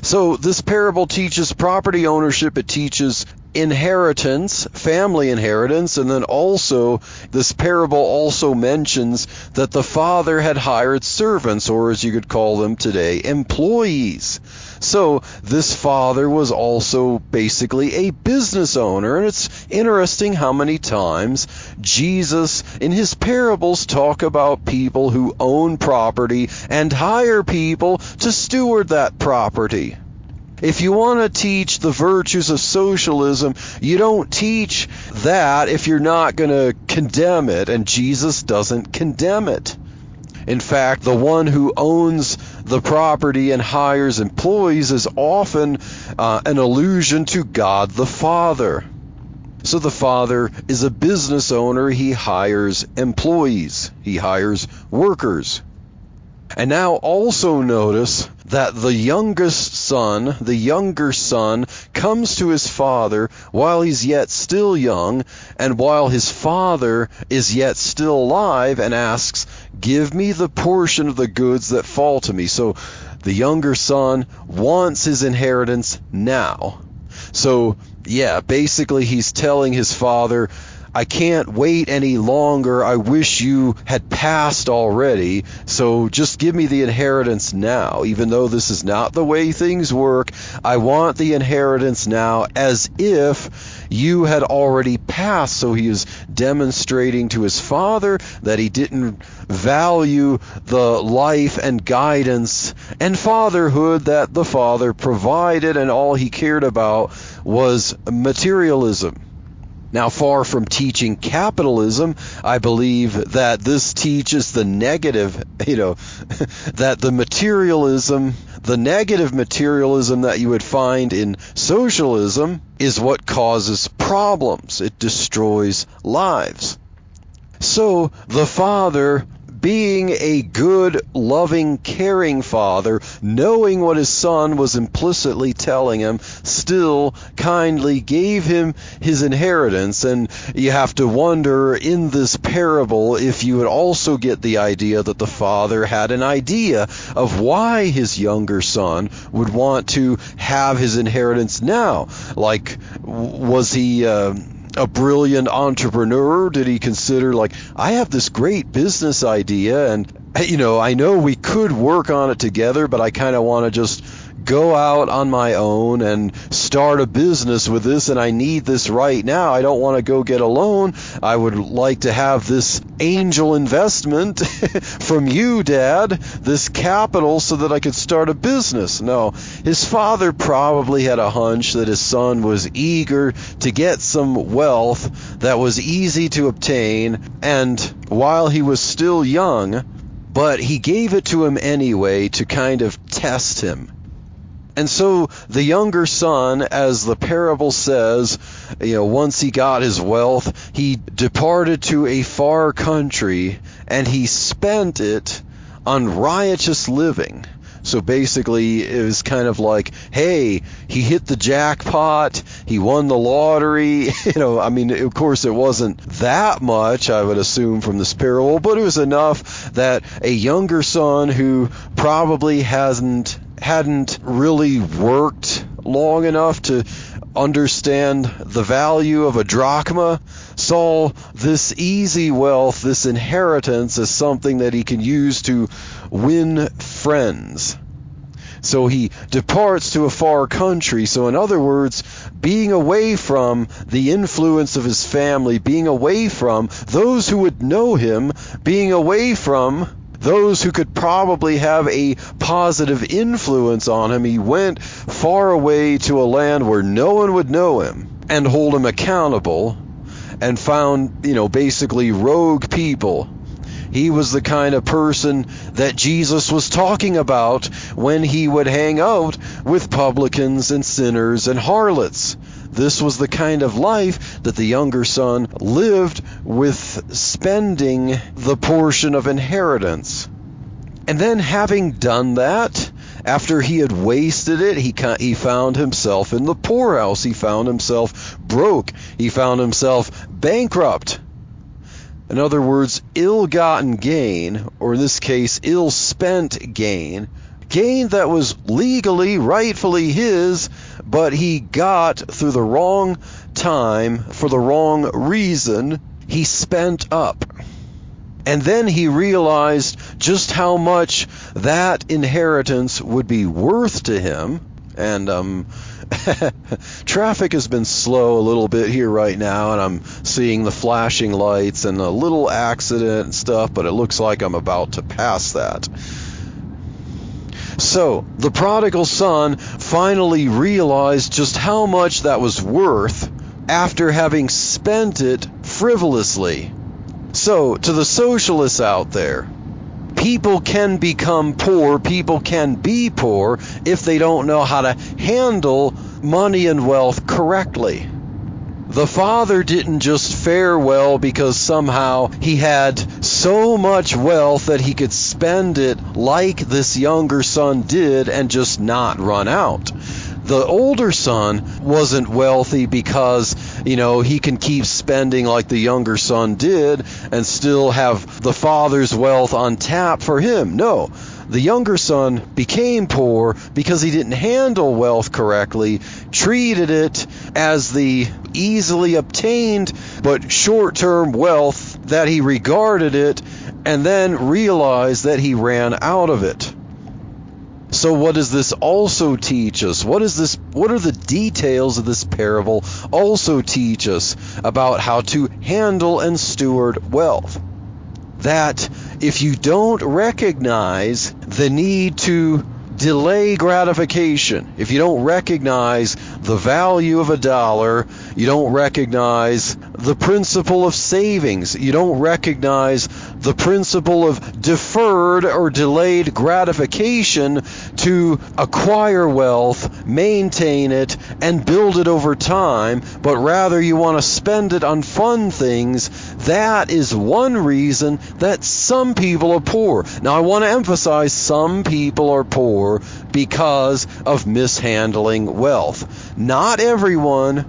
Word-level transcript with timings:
So 0.04 0.36
this 0.36 0.60
parable 0.60 1.08
teaches 1.08 1.54
property 1.54 2.08
ownership, 2.08 2.58
it 2.58 2.68
teaches 2.68 3.26
inheritance, 3.54 4.66
family 4.74 5.30
inheritance, 5.30 5.98
and 5.98 6.10
then 6.10 6.24
also 6.24 7.02
this 7.32 7.52
parable 7.52 7.98
also 7.98 8.54
mentions 8.54 9.28
that 9.52 9.72
the 9.72 9.84
father 9.84 10.40
had 10.40 10.58
hired 10.58 11.04
servants, 11.04 11.70
or 11.70 11.92
as 11.92 12.04
you 12.04 12.12
could 12.12 12.28
call 12.28 12.58
them 12.58 12.76
today, 12.76 13.22
employees. 13.24 14.40
So 14.80 15.22
this 15.44 15.74
father 15.76 16.30
was 16.30 16.52
also 16.52 17.20
basically 17.20 18.08
a 18.08 18.10
business 18.12 18.76
owner, 18.76 19.18
and 19.18 19.28
it's 19.28 19.66
interesting 19.70 20.34
how 20.34 20.52
many 20.52 20.78
times 20.78 21.48
Jesus 21.80 22.64
in 22.78 22.92
his 22.92 23.14
parables 23.14 23.86
talk 23.86 24.24
about 24.24 24.66
people 24.66 25.10
who 25.10 25.36
own 25.40 25.78
property 25.78 26.50
and 26.70 26.92
hire 26.92 27.44
people 27.44 27.98
to 27.98 28.32
steward 28.32 28.90
that 28.90 29.18
property. 29.18 29.98
If 30.64 30.80
you 30.80 30.94
want 30.94 31.20
to 31.20 31.42
teach 31.42 31.80
the 31.80 31.92
virtues 31.92 32.50
of 32.50 32.58
socialism, 32.58 33.54
you 33.82 33.98
don't 33.98 34.32
teach 34.32 34.88
that 35.24 35.68
if 35.68 35.88
you're 35.88 36.00
not 36.00 36.38
going 36.38 36.52
to 36.52 36.74
condemn 36.88 37.50
it, 37.50 37.68
and 37.68 37.86
Jesus 37.86 38.44
doesn't 38.44 38.94
condemn 38.94 39.50
it. 39.50 39.76
In 40.48 40.62
fact, 40.62 41.04
the 41.04 41.14
one 41.14 41.48
who 41.48 41.74
owns 41.76 42.38
the 42.64 42.80
property 42.80 43.52
and 43.52 43.62
hires 43.62 44.22
employees 44.22 44.94
is 44.94 45.06
often 45.18 45.80
uh, 46.18 46.40
an 46.46 46.58
allusion 46.58 47.26
to 47.26 47.44
God 47.44 47.92
the 47.92 48.06
Father. 48.06 48.86
So 49.64 49.80
the 49.80 49.92
Father 49.92 50.50
is 50.70 50.84
a 50.84 50.90
business 50.90 51.52
owner, 51.52 51.90
he 51.90 52.14
hires 52.14 52.88
employees, 52.96 53.92
he 54.02 54.16
hires 54.16 54.70
workers. 54.90 55.62
And 56.56 56.70
now 56.70 56.96
also 56.96 57.62
notice 57.62 58.30
that 58.54 58.76
the 58.76 58.94
youngest 58.94 59.74
son, 59.74 60.36
the 60.40 60.56
younger 60.56 61.12
son, 61.12 61.66
comes 61.92 62.36
to 62.36 62.50
his 62.50 62.68
father 62.68 63.32
while 63.52 63.82
he's 63.82 64.06
yet 64.06 64.30
still 64.30 64.78
young 64.78 65.26
and 65.58 65.80
while 65.80 66.08
his 66.08 66.32
father 66.32 67.10
is 67.32 67.56
yet 67.56 67.78
still 67.78 68.16
alive 68.16 68.80
and 68.80 68.94
asks, 68.94 69.48
Give 69.80 70.14
me 70.14 70.34
the 70.34 70.50
portion 70.50 71.08
of 71.08 71.16
the 71.16 71.28
goods 71.28 71.70
that 71.70 71.84
fall 71.84 72.22
to 72.22 72.34
me. 72.34 72.46
So 72.46 72.76
the 73.24 73.34
younger 73.34 73.74
son 73.74 74.28
wants 74.46 75.04
his 75.04 75.24
inheritance 75.24 76.00
now. 76.12 76.80
So, 77.32 77.78
yeah, 78.06 78.42
basically 78.42 79.06
he's 79.06 79.32
telling 79.32 79.74
his 79.74 79.94
father, 79.94 80.52
I 80.96 81.06
can't 81.06 81.50
wait 81.50 81.90
any 81.90 82.18
longer. 82.20 82.84
I 82.86 82.98
wish 82.98 83.42
you 83.42 83.76
had 83.86 84.10
passed 84.10 84.70
already. 84.70 85.46
So 85.66 86.08
just 86.08 86.38
give 86.38 86.54
me 86.54 86.68
the 86.68 86.84
inheritance 86.84 87.52
now. 87.52 88.04
Even 88.06 88.30
though 88.30 88.48
this 88.48 88.70
is 88.70 88.84
not 88.84 89.12
the 89.12 89.26
way 89.26 89.52
things 89.52 89.92
work, 89.92 90.32
I 90.64 90.78
want 90.78 91.18
the 91.18 91.34
inheritance 91.34 92.06
now 92.06 92.46
as 92.56 92.92
if 93.00 93.88
you 93.90 94.26
had 94.26 94.44
already 94.44 94.98
passed. 95.00 95.58
So 95.58 95.74
he 95.74 95.88
is 95.88 96.06
demonstrating 96.32 97.30
to 97.30 97.42
his 97.42 97.60
father 97.60 98.20
that 98.44 98.60
he 98.60 98.70
didn't 98.70 99.24
value 99.24 100.38
the 100.66 101.02
life 101.02 101.58
and 101.58 101.84
guidance 101.84 102.76
and 103.00 103.18
fatherhood 103.18 104.06
that 104.06 104.34
the 104.34 104.46
father 104.46 104.94
provided, 104.94 105.76
and 105.76 105.90
all 105.90 106.14
he 106.14 106.30
cared 106.30 106.64
about 106.64 107.12
was 107.44 107.96
materialism. 108.10 109.33
Now, 109.94 110.10
far 110.10 110.44
from 110.44 110.66
teaching 110.66 111.16
capitalism, 111.16 112.16
I 112.44 112.58
believe 112.58 113.14
that 113.34 113.60
this 113.60 113.94
teaches 113.94 114.52
the 114.52 114.66
negative, 114.66 115.44
you 115.68 115.78
know, 115.78 115.94
that 116.74 116.98
the 117.00 117.12
materialism, 117.12 118.34
the 118.64 118.76
negative 118.76 119.36
materialism 119.36 120.22
that 120.22 120.40
you 120.40 120.50
would 120.50 120.64
find 120.64 121.14
in 121.14 121.38
socialism 121.54 122.62
is 122.80 123.00
what 123.00 123.28
causes 123.28 123.88
problems. 123.88 124.82
It 124.82 124.98
destroys 124.98 125.86
lives. 126.04 126.80
So 127.60 128.12
the 128.28 128.48
Father 128.48 129.28
being 129.64 130.10
a 130.10 130.42
good, 130.42 131.02
loving, 131.14 131.78
caring 131.78 132.42
father, 132.42 133.00
knowing 133.22 133.80
what 133.80 133.96
his 133.96 134.10
son 134.10 134.58
was 134.58 134.76
implicitly 134.76 135.54
telling 135.54 136.02
him, 136.02 136.20
still 136.20 137.16
kindly 137.38 138.02
gave 138.02 138.44
him 138.44 138.76
his 139.00 139.24
inheritance. 139.24 140.04
And 140.04 140.30
you 140.54 140.72
have 140.72 140.94
to 140.96 141.08
wonder 141.08 141.74
in 141.76 142.10
this 142.10 142.36
parable 142.36 143.16
if 143.16 143.46
you 143.46 143.58
would 143.58 143.68
also 143.68 144.18
get 144.18 144.42
the 144.42 144.58
idea 144.58 145.02
that 145.02 145.18
the 145.18 145.26
father 145.26 145.86
had 145.86 146.12
an 146.12 146.24
idea 146.24 146.88
of 147.16 147.40
why 147.40 147.86
his 147.86 148.20
younger 148.20 148.62
son 148.62 149.10
would 149.32 149.50
want 149.50 149.88
to 149.90 150.18
have 150.36 150.78
his 150.78 150.98
inheritance 150.98 151.62
now. 151.62 152.10
Like, 152.36 152.78
was 153.02 153.72
he. 153.72 154.06
Uh, 154.06 154.36
a 154.78 154.88
brilliant 154.88 155.48
entrepreneur? 155.48 156.50
Did 156.50 156.68
he 156.68 156.80
consider, 156.80 157.34
like, 157.34 157.54
I 157.76 157.94
have 157.94 158.10
this 158.10 158.30
great 158.30 158.72
business 158.72 159.24
idea 159.24 159.92
and, 159.92 160.12
you 160.42 160.58
know, 160.58 160.80
I 160.80 160.94
know 160.94 161.18
we 161.18 161.36
could 161.36 161.72
work 161.72 162.10
on 162.10 162.32
it 162.32 162.40
together, 162.40 162.88
but 162.88 163.02
I 163.02 163.12
kind 163.12 163.36
of 163.36 163.44
want 163.44 163.66
to 163.66 163.72
just 163.72 164.04
go 164.46 164.76
out 164.76 165.10
on 165.10 165.30
my 165.30 165.56
own 165.56 166.02
and 166.02 166.36
start 166.54 167.00
a 167.00 167.08
business 167.08 167.70
with 167.70 167.84
this 167.84 168.10
and 168.10 168.20
I 168.20 168.32
need 168.32 168.66
this 168.66 168.90
right 168.90 169.24
now. 169.24 169.54
I 169.54 169.62
don't 169.62 169.80
want 169.80 169.98
to 169.98 170.04
go 170.04 170.24
get 170.24 170.42
a 170.42 170.46
loan. 170.46 170.94
I 171.22 171.36
would 171.36 171.56
like 171.56 172.02
to 172.02 172.12
have 172.12 172.48
this 172.48 172.82
angel 173.00 173.56
investment 173.56 174.40
from 174.46 175.28
you, 175.28 175.64
Dad, 175.64 176.12
this 176.12 176.70
capital 176.70 177.40
so 177.40 177.58
that 177.58 177.72
I 177.72 177.80
could 177.80 177.96
start 177.96 178.30
a 178.30 178.34
business. 178.34 179.02
No, 179.02 179.32
his 179.64 179.86
father 179.86 180.34
probably 180.34 181.04
had 181.04 181.20
a 181.20 181.30
hunch 181.30 181.74
that 181.74 181.88
his 181.88 182.02
son 182.02 182.44
was 182.44 182.70
eager 182.74 183.34
to 183.62 183.72
get 183.72 184.02
some 184.02 184.54
wealth 184.54 185.40
that 185.40 185.60
was 185.60 185.80
easy 185.80 186.30
to 186.30 186.48
obtain 186.48 187.20
and 187.42 187.80
while 188.10 188.48
he 188.48 188.62
was 188.62 188.80
still 188.80 189.24
young, 189.24 189.84
but 190.32 190.60
he 190.60 190.80
gave 190.80 191.14
it 191.14 191.26
to 191.26 191.46
him 191.46 191.58
anyway 191.60 192.28
to 192.28 192.46
kind 192.46 192.82
of 192.82 193.06
test 193.08 193.62
him 193.62 193.93
and 194.76 194.90
so 194.90 195.28
the 195.50 195.64
younger 195.64 196.06
son, 196.06 196.62
as 196.64 197.06
the 197.06 197.16
parable 197.16 197.72
says, 197.72 198.40
you 198.82 198.96
know, 198.96 199.06
once 199.06 199.40
he 199.40 199.52
got 199.52 199.82
his 199.82 200.02
wealth, 200.02 200.72
he 200.74 200.98
departed 201.14 201.84
to 201.84 202.08
a 202.08 202.24
far 202.24 202.74
country 202.74 203.60
and 203.88 204.08
he 204.08 204.26
spent 204.26 205.00
it 205.00 205.42
on 205.86 206.18
riotous 206.18 206.90
living. 206.90 207.46
So 207.86 208.00
basically, 208.00 208.82
it 208.84 209.04
was 209.04 209.24
kind 209.24 209.46
of 209.46 209.60
like, 209.60 209.92
hey, 210.10 210.62
he 210.88 211.02
hit 211.02 211.26
the 211.26 211.36
jackpot, 211.36 212.42
he 212.66 212.80
won 212.80 213.10
the 213.10 213.18
lottery. 213.18 214.10
You 214.26 214.40
know, 214.40 214.60
I 214.60 214.70
mean, 214.70 214.90
of 214.90 215.14
course, 215.14 215.44
it 215.44 215.54
wasn't 215.54 216.00
that 216.20 216.62
much, 216.62 217.10
I 217.10 217.22
would 217.22 217.38
assume, 217.38 217.82
from 217.82 217.98
this 217.98 218.14
parable, 218.14 218.60
but 218.60 218.78
it 218.78 218.82
was 218.82 218.98
enough 218.98 219.74
that 219.74 220.04
a 220.24 220.32
younger 220.32 220.82
son 220.82 221.28
who 221.28 221.70
probably 221.96 222.62
hasn't 222.62 223.38
hadn't 223.60 224.20
really 224.22 224.80
worked 224.80 225.66
long 225.84 226.26
enough 226.26 226.62
to 226.64 226.84
understand 227.36 228.26
the 228.26 228.64
value 228.64 229.26
of 229.26 229.38
a 229.38 229.44
drachma 229.44 230.22
saw 230.56 231.10
this 231.34 231.74
easy 231.78 232.32
wealth, 232.32 232.82
this 232.82 233.06
inheritance, 233.06 233.98
as 233.98 234.10
something 234.10 234.60
that 234.60 234.74
he 234.74 234.84
can 234.84 235.02
use 235.02 235.42
to 235.44 235.68
win 236.10 236.68
friends. 236.80 237.78
So 238.62 238.88
he 238.88 239.12
departs 239.30 239.92
to 239.92 240.06
a 240.06 240.10
far 240.10 240.48
country. 240.48 241.06
So, 241.06 241.28
in 241.28 241.36
other 241.36 241.60
words, 241.60 242.04
being 242.40 242.72
away 242.72 243.18
from 243.18 243.68
the 243.86 244.12
influence 244.12 244.78
of 244.78 244.86
his 244.86 245.06
family, 245.06 245.60
being 245.60 245.88
away 245.88 246.30
from 246.30 246.70
those 246.88 247.28
who 247.28 247.40
would 247.40 247.62
know 247.62 247.96
him, 247.96 248.32
being 248.64 248.94
away 248.94 249.36
from 249.36 250.03
those 250.24 250.64
who 250.64 250.72
could 250.72 250.94
probably 250.94 251.58
have 251.58 251.88
a 251.90 252.16
positive 252.40 253.04
influence 253.04 253.88
on 253.88 254.12
him, 254.12 254.24
he 254.24 254.40
went 254.40 254.82
far 254.82 255.52
away 255.52 255.98
to 256.00 256.22
a 256.22 256.24
land 256.24 256.68
where 256.68 256.82
no 256.82 257.16
one 257.16 257.34
would 257.34 257.50
know 257.50 257.82
him 257.82 258.10
and 258.30 258.48
hold 258.48 258.74
him 258.74 258.86
accountable 258.86 259.78
and 260.40 260.58
found, 260.58 261.26
you 261.26 261.34
know, 261.34 261.50
basically 261.50 262.12
rogue 262.12 262.70
people. 262.70 263.30
He 263.94 264.10
was 264.10 264.32
the 264.32 264.42
kind 264.42 264.74
of 264.74 264.84
person 264.84 265.46
that 265.74 265.96
Jesus 265.96 266.52
was 266.52 266.70
talking 266.70 267.16
about 267.16 267.68
when 267.96 268.24
he 268.24 268.48
would 268.48 268.66
hang 268.66 269.00
out 269.00 269.38
with 269.64 269.92
publicans 269.92 270.72
and 270.72 270.84
sinners 270.84 271.48
and 271.48 271.60
harlots. 271.60 272.36
This 272.72 273.04
was 273.04 273.20
the 273.20 273.28
kind 273.28 273.62
of 273.62 273.78
life 273.78 274.42
that 274.42 274.56
the 274.56 274.66
younger 274.66 275.06
son 275.06 275.48
lived 275.60 276.24
with 276.44 277.14
spending 277.16 278.20
the 278.34 278.58
portion 278.58 279.14
of 279.14 279.28
inheritance. 279.28 280.28
And 281.08 281.20
then, 281.20 281.38
having 281.38 281.92
done 281.92 282.36
that, 282.36 282.92
after 283.26 283.62
he 283.62 283.78
had 283.78 283.92
wasted 283.92 284.60
it, 284.62 284.78
he, 284.78 284.96
he 285.20 285.34
found 285.36 285.76
himself 285.76 286.34
in 286.34 286.46
the 286.46 286.56
poorhouse. 286.56 287.22
He 287.22 287.34
found 287.34 287.68
himself 287.68 288.40
broke. 288.40 288.92
He 289.20 289.30
found 289.30 289.60
himself 289.60 290.28
bankrupt. 290.32 291.20
In 292.30 292.40
other 292.40 292.62
words, 292.62 293.02
ill 293.16 293.48
gotten 293.48 293.98
gain, 293.98 294.68
or 294.80 294.94
in 294.94 295.00
this 295.00 295.20
case, 295.20 295.60
ill 295.64 295.92
spent 295.92 296.74
gain, 296.74 297.28
gain 297.70 298.08
that 298.10 298.30
was 298.30 298.56
legally, 298.66 299.38
rightfully 299.38 300.12
his, 300.12 300.70
but 301.06 301.34
he 301.34 301.60
got 301.60 302.18
through 302.20 302.52
the 302.52 302.62
wrong 302.62 303.18
time 303.54 304.20
for 304.20 304.48
the 304.48 304.60
wrong 304.60 305.10
reason, 305.14 306.00
he 306.28 306.44
spent 306.44 307.12
up. 307.12 307.46
And 308.46 308.62
then 308.62 308.88
he 308.88 309.08
realized 309.08 309.98
just 310.18 310.52
how 310.52 310.78
much 310.78 311.28
that 311.56 312.06
inheritance 312.10 313.02
would 313.02 313.28
be 313.28 313.46
worth 313.46 314.04
to 314.04 314.20
him. 314.20 314.62
And 314.96 315.30
um, 315.30 315.68
traffic 317.06 317.54
has 317.54 317.68
been 317.68 317.86
slow 317.86 318.38
a 318.38 318.42
little 318.42 318.68
bit 318.68 318.90
here 318.90 319.10
right 319.10 319.38
now, 319.38 319.74
and 319.74 319.82
I'm 319.82 320.04
seeing 320.24 320.64
the 320.64 320.72
flashing 320.72 321.32
lights 321.32 321.86
and 321.86 322.00
a 322.00 322.10
little 322.10 322.50
accident 322.50 323.26
and 323.26 323.36
stuff, 323.36 323.74
but 323.74 323.86
it 323.86 323.92
looks 323.92 324.20
like 324.20 324.42
I'm 324.42 324.56
about 324.56 324.94
to 324.94 325.04
pass 325.04 325.54
that. 325.54 325.88
So, 327.78 328.26
the 328.38 328.52
prodigal 328.52 329.06
son 329.06 329.58
finally 329.58 330.48
realized 330.48 331.34
just 331.34 331.58
how 331.58 331.86
much 331.86 332.24
that 332.24 332.40
was 332.40 332.62
worth 332.62 333.32
after 333.68 334.12
having 334.12 334.50
spent 334.50 335.22
it 335.22 335.48
frivolously. 335.64 336.72
So, 337.34 337.76
to 337.76 337.94
the 337.94 338.06
socialists 338.06 338.80
out 338.80 339.12
there, 339.12 339.50
people 340.24 340.62
can 340.62 340.96
become 340.96 341.54
poor, 341.54 342.00
people 342.00 342.40
can 342.40 342.76
be 342.76 343.10
poor 343.10 343.60
if 343.84 344.04
they 344.04 344.18
don't 344.18 344.48
know 344.48 344.64
how 344.64 344.80
to 344.80 344.96
handle 345.20 345.94
money 346.22 346.68
and 346.68 346.88
wealth 346.88 347.28
correctly. 347.28 348.08
The 348.88 349.06
father 349.06 349.64
didn't 349.64 350.00
just 350.00 350.34
fare 350.34 350.80
well 350.80 351.18
because 351.18 351.58
somehow 351.58 352.30
he 352.40 352.56
had 352.56 353.00
so 353.22 353.78
much 353.78 354.16
wealth 354.16 354.68
that 354.68 354.80
he 354.80 354.94
could 354.94 355.12
spend 355.12 355.78
it 355.78 356.00
like 356.16 356.60
this 356.60 356.96
younger 356.96 357.44
son 357.44 357.82
did 357.82 358.30
and 358.30 358.50
just 358.50 358.80
not 358.80 359.20
run 359.20 359.50
out. 359.50 359.92
The 360.46 360.66
older 360.66 361.14
son 361.14 361.64
wasn't 361.82 362.28
wealthy 362.28 362.86
because, 362.86 363.56
you 363.86 363.96
know, 363.96 364.20
he 364.22 364.40
can 364.40 364.58
keep 364.58 364.86
spending 364.86 365.46
like 365.46 365.70
the 365.70 365.78
younger 365.78 366.18
son 366.18 366.56
did 366.56 367.06
and 367.32 367.46
still 367.46 367.92
have 367.92 368.42
the 368.42 368.52
father's 368.52 369.16
wealth 369.16 369.54
on 369.54 369.78
tap 369.78 370.22
for 370.22 370.42
him. 370.42 370.76
No. 370.76 371.12
The 371.50 371.62
younger 371.62 371.98
son 371.98 372.42
became 372.56 373.08
poor 373.08 373.56
because 373.74 374.02
he 374.02 374.12
didn't 374.12 374.34
handle 374.34 374.96
wealth 374.96 375.32
correctly, 375.32 376.02
treated 376.32 376.90
it 376.90 377.26
as 377.56 377.92
the 377.92 378.28
easily 378.54 379.16
obtained 379.16 379.94
but 380.24 380.52
short 380.52 380.96
term 380.96 381.32
wealth 381.32 382.00
that 382.08 382.28
he 382.28 382.42
regarded 382.42 383.16
it, 383.16 383.42
and 383.86 384.06
then 384.06 384.48
realized 384.48 385.26
that 385.26 385.40
he 385.40 385.54
ran 385.54 385.96
out 386.02 386.30
of 386.30 386.44
it. 386.44 386.74
So 387.94 388.14
what 388.14 388.34
does 388.34 388.52
this 388.52 388.74
also 388.74 389.36
teach 389.36 389.84
us? 389.84 390.04
What 390.04 390.24
is 390.24 390.36
this 390.36 390.56
what 390.72 390.92
are 390.92 391.00
the 391.00 391.12
details 391.12 392.00
of 392.00 392.06
this 392.06 392.24
parable 392.24 392.84
also 393.12 393.62
teach 393.62 394.08
us 394.08 394.36
about 394.64 395.00
how 395.00 395.22
to 395.22 395.48
handle 395.62 396.20
and 396.20 396.40
steward 396.40 397.12
wealth? 397.12 397.62
That 398.40 398.90
if 399.22 399.44
you 399.44 399.56
don't 399.56 400.02
recognize 400.02 401.32
the 401.34 401.70
need 401.70 402.18
to 402.20 402.66
delay 402.96 403.56
gratification, 403.56 404.74
if 404.78 404.92
you 404.92 404.98
don't 404.98 405.24
recognize 405.24 406.16
the 406.44 406.56
value 406.58 407.20
of 407.20 407.30
a 407.30 407.38
dollar, 407.38 408.06
you 408.36 408.46
don't 408.46 408.74
recognize 408.74 409.76
the 409.76 410.16
principle 410.16 410.86
of 410.86 410.94
savings, 410.94 411.76
you 411.76 411.92
don't 411.92 412.20
recognize 412.20 413.08
the 413.40 413.54
principle 413.54 414.28
of 414.28 414.62
deferred 414.62 415.46
or 415.46 415.70
delayed 415.70 416.34
gratification 416.34 417.62
to 417.98 418.40
acquire 418.58 419.28
wealth, 419.28 420.06
maintain 420.06 420.92
it, 420.92 421.16
and 421.42 421.66
build 421.66 421.98
it 421.98 422.08
over 422.08 422.36
time, 422.36 423.02
but 423.22 423.38
rather 423.38 423.82
you 423.82 423.96
want 423.96 424.18
to 424.18 424.22
spend 424.22 424.74
it 424.74 424.84
on 424.84 425.02
fun 425.02 425.52
things, 425.52 426.10
that 426.46 426.92
is 426.92 427.16
one 427.16 427.56
reason 427.58 428.20
that 428.40 428.64
some 428.64 429.14
people 429.16 429.52
are 429.52 429.62
poor. 429.62 430.06
Now, 430.22 430.36
I 430.36 430.42
want 430.42 430.66
to 430.66 430.70
emphasize 430.70 431.32
some 431.32 431.84
people 431.84 432.32
are 432.32 432.44
poor 432.44 433.02
because 433.32 434.08
of 434.26 434.46
mishandling 434.46 435.58
wealth. 435.58 436.33
Not 436.36 436.80
everyone. 436.80 437.66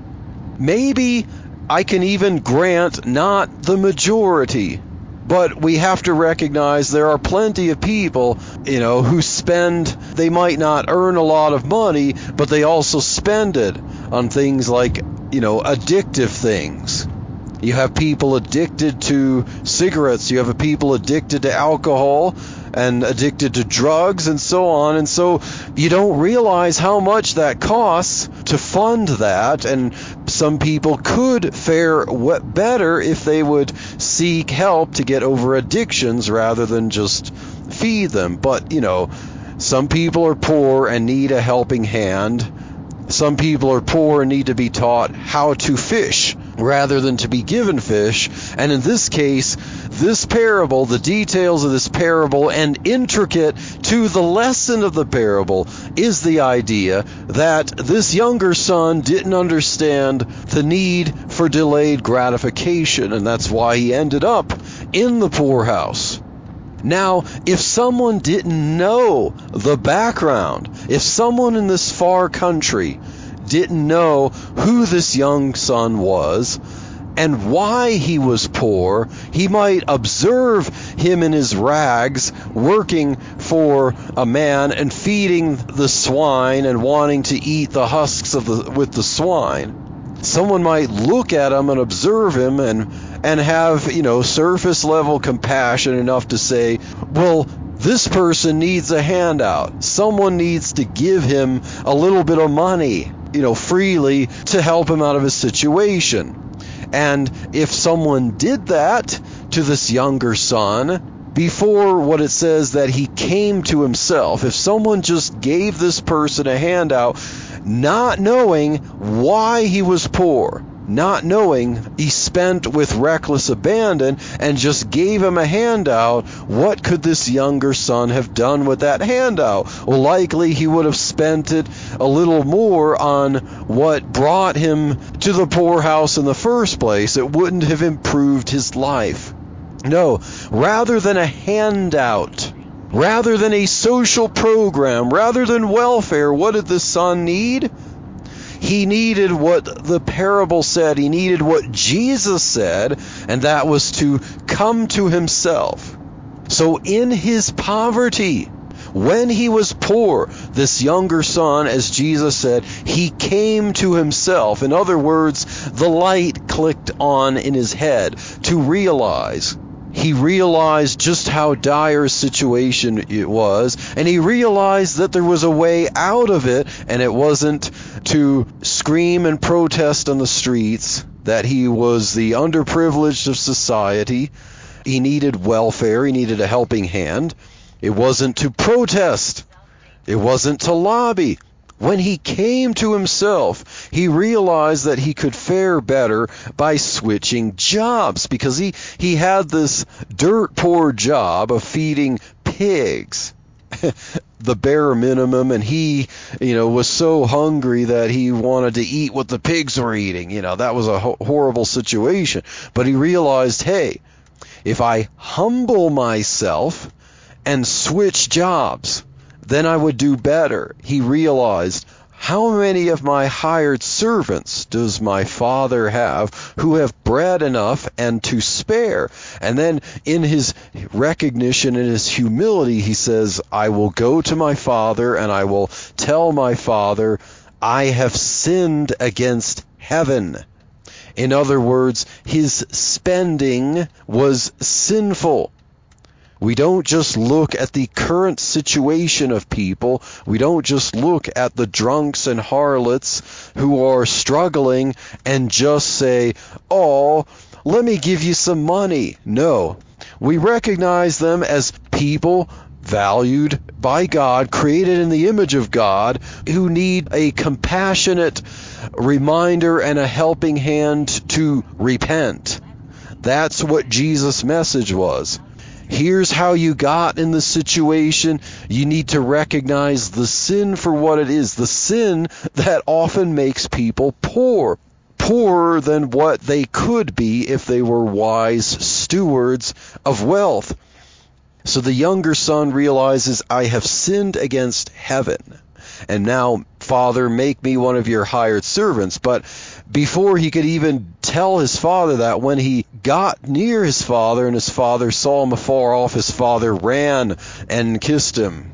Maybe 0.59 1.27
I 1.69 1.83
can 1.83 2.03
even 2.03 2.39
grant 2.39 3.07
not 3.07 3.63
the 3.63 3.77
majority. 3.77 4.81
But 5.27 5.61
we 5.61 5.77
have 5.77 6.03
to 6.03 6.13
recognize 6.13 6.91
there 6.91 7.09
are 7.09 7.19
plenty 7.19 7.71
of 7.71 7.81
people, 7.81 8.39
you 8.67 8.79
know, 8.79 9.03
who 9.03 9.23
spend, 9.23 9.87
they 9.87 10.29
might 10.29 10.59
not 10.59 10.87
earn 10.89 11.17
a 11.17 11.23
lot 11.23 11.55
of 11.55 11.65
money, 11.65 12.15
but 12.37 12.51
they 12.51 12.65
also 12.65 13.01
spend 13.01 13.57
it 13.57 13.75
on 14.13 14.29
things 14.29 14.69
like, 14.69 15.01
you 15.33 15.41
know, 15.41 15.61
addictive 15.61 16.29
things. 16.29 17.09
You 17.63 17.73
have 17.73 17.95
people 17.95 18.37
addicted 18.37 19.01
to 19.03 19.47
cigarettes, 19.65 20.31
you 20.31 20.39
have 20.45 20.59
people 20.59 20.93
addicted 20.93 21.43
to 21.43 21.55
alcohol, 21.55 22.35
and 22.75 23.03
addicted 23.05 23.55
to 23.55 23.65
drugs 23.65 24.27
and 24.27 24.41
so 24.41 24.69
on. 24.69 24.97
And 24.97 25.09
so 25.09 25.41
you 25.77 25.89
don't 25.89 26.19
realize 26.19 26.79
how 26.79 27.01
much 27.01 27.35
that 27.35 27.61
costs 27.61 28.29
to 28.47 28.59
fund 28.59 29.09
that. 29.09 29.65
And 29.65 29.95
some 30.27 30.59
people 30.59 30.99
could 30.99 31.55
fare 31.55 32.07
better 32.07 33.01
if 33.01 33.25
they 33.25 33.43
would 33.43 33.73
seek 34.01 34.51
help 34.51 34.95
to 34.95 35.05
get 35.05 35.23
over 35.23 35.55
addictions 35.55 36.31
rather 36.31 36.67
than 36.67 36.91
just 36.91 37.35
feed 37.35 38.11
them. 38.11 38.37
But, 38.37 38.73
you 38.73 38.81
know, 38.81 39.11
some 39.59 39.89
people 39.89 40.27
are 40.27 40.35
poor 40.35 40.89
and 40.89 41.07
need 41.07 41.31
a 41.31 41.41
helping 41.41 41.85
hand. 41.85 42.51
Some 43.09 43.37
people 43.37 43.73
are 43.73 43.81
poor 43.81 44.23
and 44.23 44.29
need 44.29 44.47
to 44.47 44.55
be 44.55 44.71
taught 44.71 45.15
how 45.15 45.55
to 45.55 45.77
fish 45.77 46.37
rather 46.57 47.01
than 47.01 47.17
to 47.19 47.29
be 47.29 47.43
given 47.43 47.81
fish. 47.81 48.31
And 48.57 48.73
in 48.73 48.81
this 48.81 49.09
case, 49.09 49.57
this 49.89 50.27
parable, 50.27 50.87
the 50.87 50.99
details 50.99 51.65
of 51.65 51.73
this 51.73 51.89
parable, 51.89 52.51
and 52.51 52.87
intricate 52.87 53.57
to 53.85 54.09
the 54.09 54.23
lesson 54.23 54.83
of 54.83 54.95
the 54.95 55.07
parable, 55.07 55.67
is 55.97 56.23
the 56.23 56.41
idea 56.41 57.05
that 57.29 57.69
this 57.69 58.15
younger 58.15 58.55
son 58.55 59.01
didn't 59.01 59.35
understand 59.35 60.21
the 60.21 60.63
need 60.63 61.33
for 61.33 61.49
delayed 61.49 62.03
gratification, 62.03 63.13
and 63.13 63.27
that's 63.27 63.51
why 63.51 63.77
he 63.77 63.95
ended 63.95 64.25
up 64.25 64.53
in 64.93 65.21
the 65.21 65.31
poorhouse. 65.31 66.21
Now, 66.85 67.25
if 67.47 67.61
someone 67.61 68.19
didn't 68.19 68.77
know 68.77 69.31
the 69.51 69.79
background, 69.79 70.69
if 70.91 71.01
someone 71.01 71.57
in 71.57 71.67
this 71.67 71.91
far 71.91 72.29
country 72.29 73.01
didn't 73.47 73.87
know 73.87 74.29
who 74.29 74.87
this 74.87 75.17
young 75.17 75.55
son 75.55 75.99
was 75.99 76.59
and 77.17 77.51
why 77.51 77.93
he 77.93 78.19
was 78.19 78.49
poor, 78.49 79.09
he 79.33 79.49
might 79.49 79.85
observe 79.87 80.69
him 80.99 81.23
in 81.23 81.33
his 81.33 81.55
rags 81.55 82.33
working 82.53 83.17
for 83.17 83.95
a 84.17 84.27
man 84.27 84.73
and 84.73 84.93
feeding 84.93 85.57
the 85.57 85.89
swine 85.89 86.65
and 86.67 86.83
wanting 86.83 87.23
to 87.25 87.37
eat 87.37 87.71
the 87.71 87.87
husks 87.87 88.35
of 88.35 88.47
the 88.47 88.71
with 88.71 88.93
the 88.93 89.03
swine. 89.03 89.81
Someone 90.23 90.63
might 90.63 90.91
look 90.91 91.33
at 91.33 91.53
him 91.53 91.69
and 91.69 91.79
observe 91.79 92.35
him 92.35 92.59
and 92.59 92.91
and 93.23 93.39
have, 93.39 93.93
you 93.93 94.03
know, 94.03 94.23
surface 94.23 94.85
level 94.85 95.21
compassion 95.21 95.99
enough 95.99 96.29
to 96.29 96.39
say, 96.39 96.79
well, 97.13 97.45
this 97.77 98.09
person 98.09 98.59
needs 98.59 98.91
a 98.91 99.03
handout. 99.03 99.85
Someone 99.85 100.37
needs 100.37 100.75
to 100.75 100.85
give 100.85 101.23
him 101.23 101.63
a 101.85 101.95
little 101.95 102.25
bit 102.25 102.39
of 102.39 102.51
money, 102.51 103.13
you 103.35 103.43
know, 103.43 103.55
freely 103.55 104.27
to 104.27 104.63
help 104.63 104.89
him 104.89 105.03
out 105.03 105.17
of 105.17 105.23
his 105.23 105.35
situation. 105.35 106.41
And 106.93 107.31
if 107.53 107.71
someone 107.73 108.37
did 108.37 108.69
that 108.69 109.21
to 109.51 109.63
this 109.63 109.91
younger 109.91 110.35
son, 110.35 111.33
before 111.35 111.99
what 111.99 112.21
it 112.21 112.29
says 112.29 112.73
that 112.73 112.91
he 112.91 113.09
came 113.09 113.65
to 113.65 113.83
himself, 113.83 114.45
if 114.45 114.55
someone 114.55 115.03
just 115.03 115.41
gave 115.41 115.79
this 115.79 116.01
person 116.01 116.47
a 116.47 116.57
handout, 116.57 117.21
not 117.65 118.21
knowing 118.21 118.77
why 118.77 119.65
he 119.65 119.83
was 119.83 120.07
poor, 120.07 120.65
not 120.87 121.25
knowing 121.25 121.95
he 121.97 122.11
spent 122.11 122.67
with 122.67 122.95
reckless 122.95 123.49
abandon 123.49 124.19
and 124.39 124.59
just 124.59 124.91
gave 124.91 125.23
him 125.23 125.39
a 125.39 125.47
handout, 125.47 126.27
what 126.49 126.83
could 126.83 127.03
this 127.03 127.29
younger 127.29 127.75
son 127.75 128.11
have 128.11 128.35
done 128.35 128.67
with 128.67 128.81
that 128.81 129.01
handout? 129.01 129.87
Well, 129.87 130.01
likely 130.01 130.53
he 130.53 130.67
would 130.67 130.85
have 130.85 130.97
spent 130.97 131.53
it 131.53 131.67
a 131.99 132.07
little 132.07 132.45
more 132.45 133.01
on 133.01 133.35
what 133.67 134.13
brought 134.13 134.57
him 134.57 134.99
to 135.21 135.33
the 135.33 135.47
poorhouse 135.47 136.19
in 136.19 136.25
the 136.25 136.35
first 136.35 136.79
place. 136.79 137.17
It 137.17 137.31
wouldn't 137.31 137.65
have 137.65 137.83
improved 137.83 138.51
his 138.51 138.77
life. 138.77 139.33
No, 139.85 140.21
rather 140.51 140.99
than 140.99 141.19
a 141.19 141.27
handout, 141.27 142.53
rather 142.91 143.37
than 143.37 143.53
a 143.53 143.67
social 143.67 144.29
program, 144.29 145.11
rather 145.11 145.45
than 145.45 145.69
welfare, 145.69 146.33
what 146.33 146.55
did 146.55 146.67
the 146.67 146.81
son 146.81 147.25
need? 147.25 147.71
He 148.65 148.87
needed 148.87 149.31
what 149.31 149.67
the 149.85 150.01
parable 150.01 150.63
said. 150.63 150.97
He 150.97 151.11
needed 151.11 151.43
what 151.43 151.71
Jesus 151.71 152.43
said, 152.43 152.99
and 153.29 153.43
that 153.43 153.67
was 153.67 153.93
to 153.93 154.21
come 154.47 154.87
to 154.89 155.09
himself. 155.09 155.95
So, 156.49 156.79
in 156.79 157.11
his 157.11 157.51
poverty, 157.51 158.45
when 158.95 159.29
he 159.29 159.51
was 159.51 159.75
poor, 159.75 160.31
this 160.53 160.81
younger 160.81 161.23
son, 161.23 161.67
as 161.67 161.91
Jesus 161.91 162.37
said, 162.37 162.65
he 162.65 163.11
came 163.11 163.75
to 163.75 163.97
himself. 163.97 164.63
In 164.63 164.73
other 164.73 164.97
words, 164.97 165.45
the 165.71 165.91
light 165.91 166.49
clicked 166.49 166.93
on 166.99 167.37
in 167.37 167.53
his 167.53 167.75
head 167.75 168.17
to 168.45 168.61
realize 168.61 169.59
he 169.95 170.13
realized 170.13 170.99
just 170.99 171.29
how 171.29 171.55
dire 171.55 172.05
a 172.05 172.11
situation 172.11 173.05
it 173.09 173.29
was, 173.29 173.77
and 173.97 174.09
he 174.09 174.19
realized 174.19 174.99
that 174.99 175.13
there 175.13 175.25
was 175.25 175.45
a 175.45 175.51
way 175.51 175.89
out 175.95 176.31
of 176.31 176.47
it, 176.47 176.67
and 176.89 177.01
it 177.01 177.13
wasn't 177.13 177.71
to 178.05 178.47
scream 178.63 179.25
and 179.25 179.41
protest 179.41 180.09
on 180.09 180.19
the 180.19 180.27
streets 180.27 181.07
that 181.23 181.45
he 181.45 181.69
was 181.69 182.13
the 182.13 182.33
underprivileged 182.33 183.29
of 183.29 183.39
society. 183.39 184.31
He 184.85 185.01
needed 185.01 185.47
welfare, 185.47 186.05
he 186.05 186.13
needed 186.13 186.41
a 186.41 186.47
helping 186.47 186.85
hand. 186.85 187.35
It 187.81 187.91
wasn't 187.91 188.39
to 188.39 188.51
protest, 188.51 189.45
it 190.07 190.17
wasn't 190.17 190.63
to 190.63 190.73
lobby. 190.73 191.39
When 191.79 191.99
he 191.99 192.19
came 192.19 192.75
to 192.75 192.93
himself, 192.95 193.89
he 193.91 194.09
realized 194.09 194.85
that 194.85 194.99
he 194.99 195.13
could 195.13 195.35
fare 195.35 195.81
better 195.81 196.29
by 196.57 196.77
switching 196.77 197.57
jobs 197.57 198.27
because 198.27 198.57
he, 198.57 198.75
he 198.99 199.17
had 199.17 199.51
this 199.51 199.85
dirt 200.15 200.55
poor 200.55 200.93
job 200.93 201.51
of 201.51 201.65
feeding 201.65 202.21
pigs. 202.45 203.35
the 204.41 204.55
bare 204.55 204.95
minimum 204.95 205.51
and 205.51 205.65
he 205.65 206.07
you 206.41 206.55
know 206.55 206.69
was 206.69 206.87
so 206.87 207.25
hungry 207.25 207.85
that 207.85 208.11
he 208.11 208.31
wanted 208.31 208.75
to 208.75 208.83
eat 208.83 209.13
what 209.13 209.27
the 209.27 209.39
pigs 209.39 209.81
were 209.81 209.95
eating 209.95 210.31
you 210.31 210.43
know 210.43 210.55
that 210.55 210.75
was 210.75 210.87
a 210.87 211.01
ho- 211.01 211.17
horrible 211.21 211.65
situation 211.65 212.43
but 212.73 212.87
he 212.87 212.93
realized 212.93 213.63
hey 213.63 214.01
if 214.65 214.81
i 214.81 215.09
humble 215.17 215.91
myself 215.91 216.89
and 217.45 217.67
switch 217.67 218.29
jobs 218.29 219.03
then 219.47 219.67
I 219.67 219.77
would 219.77 219.97
do 219.97 220.17
better. 220.17 220.75
He 220.83 221.01
realized, 221.01 221.87
how 222.17 222.57
many 222.57 222.89
of 222.89 223.03
my 223.03 223.27
hired 223.27 223.83
servants 223.83 224.65
does 224.65 225.01
my 225.01 225.25
father 225.25 225.91
have 225.91 226.55
who 226.59 226.77
have 226.77 227.05
bread 227.05 227.43
enough 227.43 227.87
and 227.99 228.23
to 228.25 228.41
spare? 228.41 229.11
And 229.43 229.59
then 229.59 229.83
in 230.07 230.23
his 230.23 230.55
recognition 230.93 231.77
and 231.77 231.87
his 231.87 232.09
humility, 232.09 232.81
he 232.81 232.95
says, 232.95 233.43
I 233.53 233.69
will 233.69 233.91
go 233.91 234.23
to 234.23 234.37
my 234.37 234.55
father 234.55 235.17
and 235.17 235.31
I 235.31 235.45
will 235.45 235.67
tell 235.99 236.33
my 236.33 236.55
father, 236.55 237.19
I 237.61 237.85
have 237.85 238.17
sinned 238.17 238.95
against 239.01 239.65
heaven. 239.77 240.39
In 241.17 241.33
other 241.33 241.61
words, 241.61 242.07
his 242.25 242.67
spending 242.71 243.87
was 244.07 244.51
sinful. 244.61 245.53
We 246.45 246.55
don't 246.55 246.87
just 246.87 247.17
look 247.17 247.55
at 247.55 247.73
the 247.73 247.87
current 247.87 248.39
situation 248.39 249.33
of 249.33 249.49
people. 249.49 250.03
We 250.27 250.37
don't 250.37 250.63
just 250.63 250.95
look 250.95 251.27
at 251.35 251.57
the 251.57 251.67
drunks 251.67 252.27
and 252.27 252.39
harlots 252.39 253.51
who 253.57 253.83
are 253.87 254.05
struggling 254.05 254.95
and 255.25 255.51
just 255.51 255.87
say, 255.87 256.35
oh, 256.71 257.25
let 257.65 257.83
me 257.83 257.97
give 257.97 258.23
you 258.23 258.35
some 258.35 258.65
money. 258.65 259.17
No. 259.25 259.79
We 260.21 260.37
recognize 260.37 261.19
them 261.19 261.43
as 261.43 261.73
people 261.91 262.51
valued 262.83 263.59
by 263.81 264.05
God, 264.05 264.51
created 264.51 264.99
in 264.99 265.09
the 265.09 265.29
image 265.29 265.55
of 265.55 265.71
God, 265.71 266.21
who 266.47 266.69
need 266.69 267.09
a 267.11 267.31
compassionate 267.31 268.43
reminder 268.93 269.81
and 269.81 269.99
a 269.99 270.07
helping 270.07 270.59
hand 270.59 271.09
to 271.31 271.65
repent. 271.79 272.61
That's 273.23 273.65
what 273.65 273.89
Jesus' 273.89 274.45
message 274.45 274.93
was. 274.93 275.41
Here's 275.89 276.31
how 276.31 276.55
you 276.55 276.75
got 276.75 277.19
in 277.19 277.31
the 277.31 277.41
situation. 277.41 278.41
You 278.69 278.87
need 278.87 279.09
to 279.09 279.21
recognize 279.21 280.11
the 280.11 280.27
sin 280.27 280.77
for 280.77 280.93
what 280.93 281.19
it 281.19 281.31
is 281.31 281.55
the 281.55 281.67
sin 281.67 282.29
that 282.55 282.83
often 282.87 283.35
makes 283.35 283.69
people 283.69 284.15
poor. 284.23 284.79
Poorer 285.19 285.81
than 285.81 286.11
what 286.11 286.41
they 286.41 286.65
could 286.65 287.15
be 287.17 287.49
if 287.49 287.65
they 287.65 287.81
were 287.81 288.05
wise 288.05 288.67
stewards 288.67 289.73
of 290.05 290.23
wealth. 290.23 290.77
So 291.65 291.81
the 291.81 291.95
younger 291.95 292.35
son 292.35 292.73
realizes, 292.73 293.43
I 293.49 293.65
have 293.65 293.87
sinned 293.87 294.37
against 294.37 294.91
heaven. 294.91 295.39
And 296.09 296.25
now, 296.25 296.65
Father, 296.81 297.29
make 297.29 297.63
me 297.63 297.77
one 297.77 297.97
of 297.97 298.09
your 298.09 298.25
hired 298.25 298.65
servants. 298.65 299.19
But 299.19 299.45
before 299.91 300.37
he 300.37 300.51
could 300.51 300.65
even 300.65 301.15
tell 301.23 301.59
his 301.59 301.77
father 301.77 302.19
that, 302.19 302.41
when 302.41 302.59
he 302.59 302.87
got 303.03 303.47
near 303.49 303.85
his 303.85 304.03
father 304.03 304.47
and 304.47 304.55
his 304.55 304.69
father 304.69 305.11
saw 305.11 305.43
him 305.43 305.53
afar 305.53 305.95
off, 305.95 306.15
his 306.15 306.31
father 306.31 306.75
ran 306.75 307.37
and 307.69 308.01
kissed 308.01 308.37
him 308.39 308.73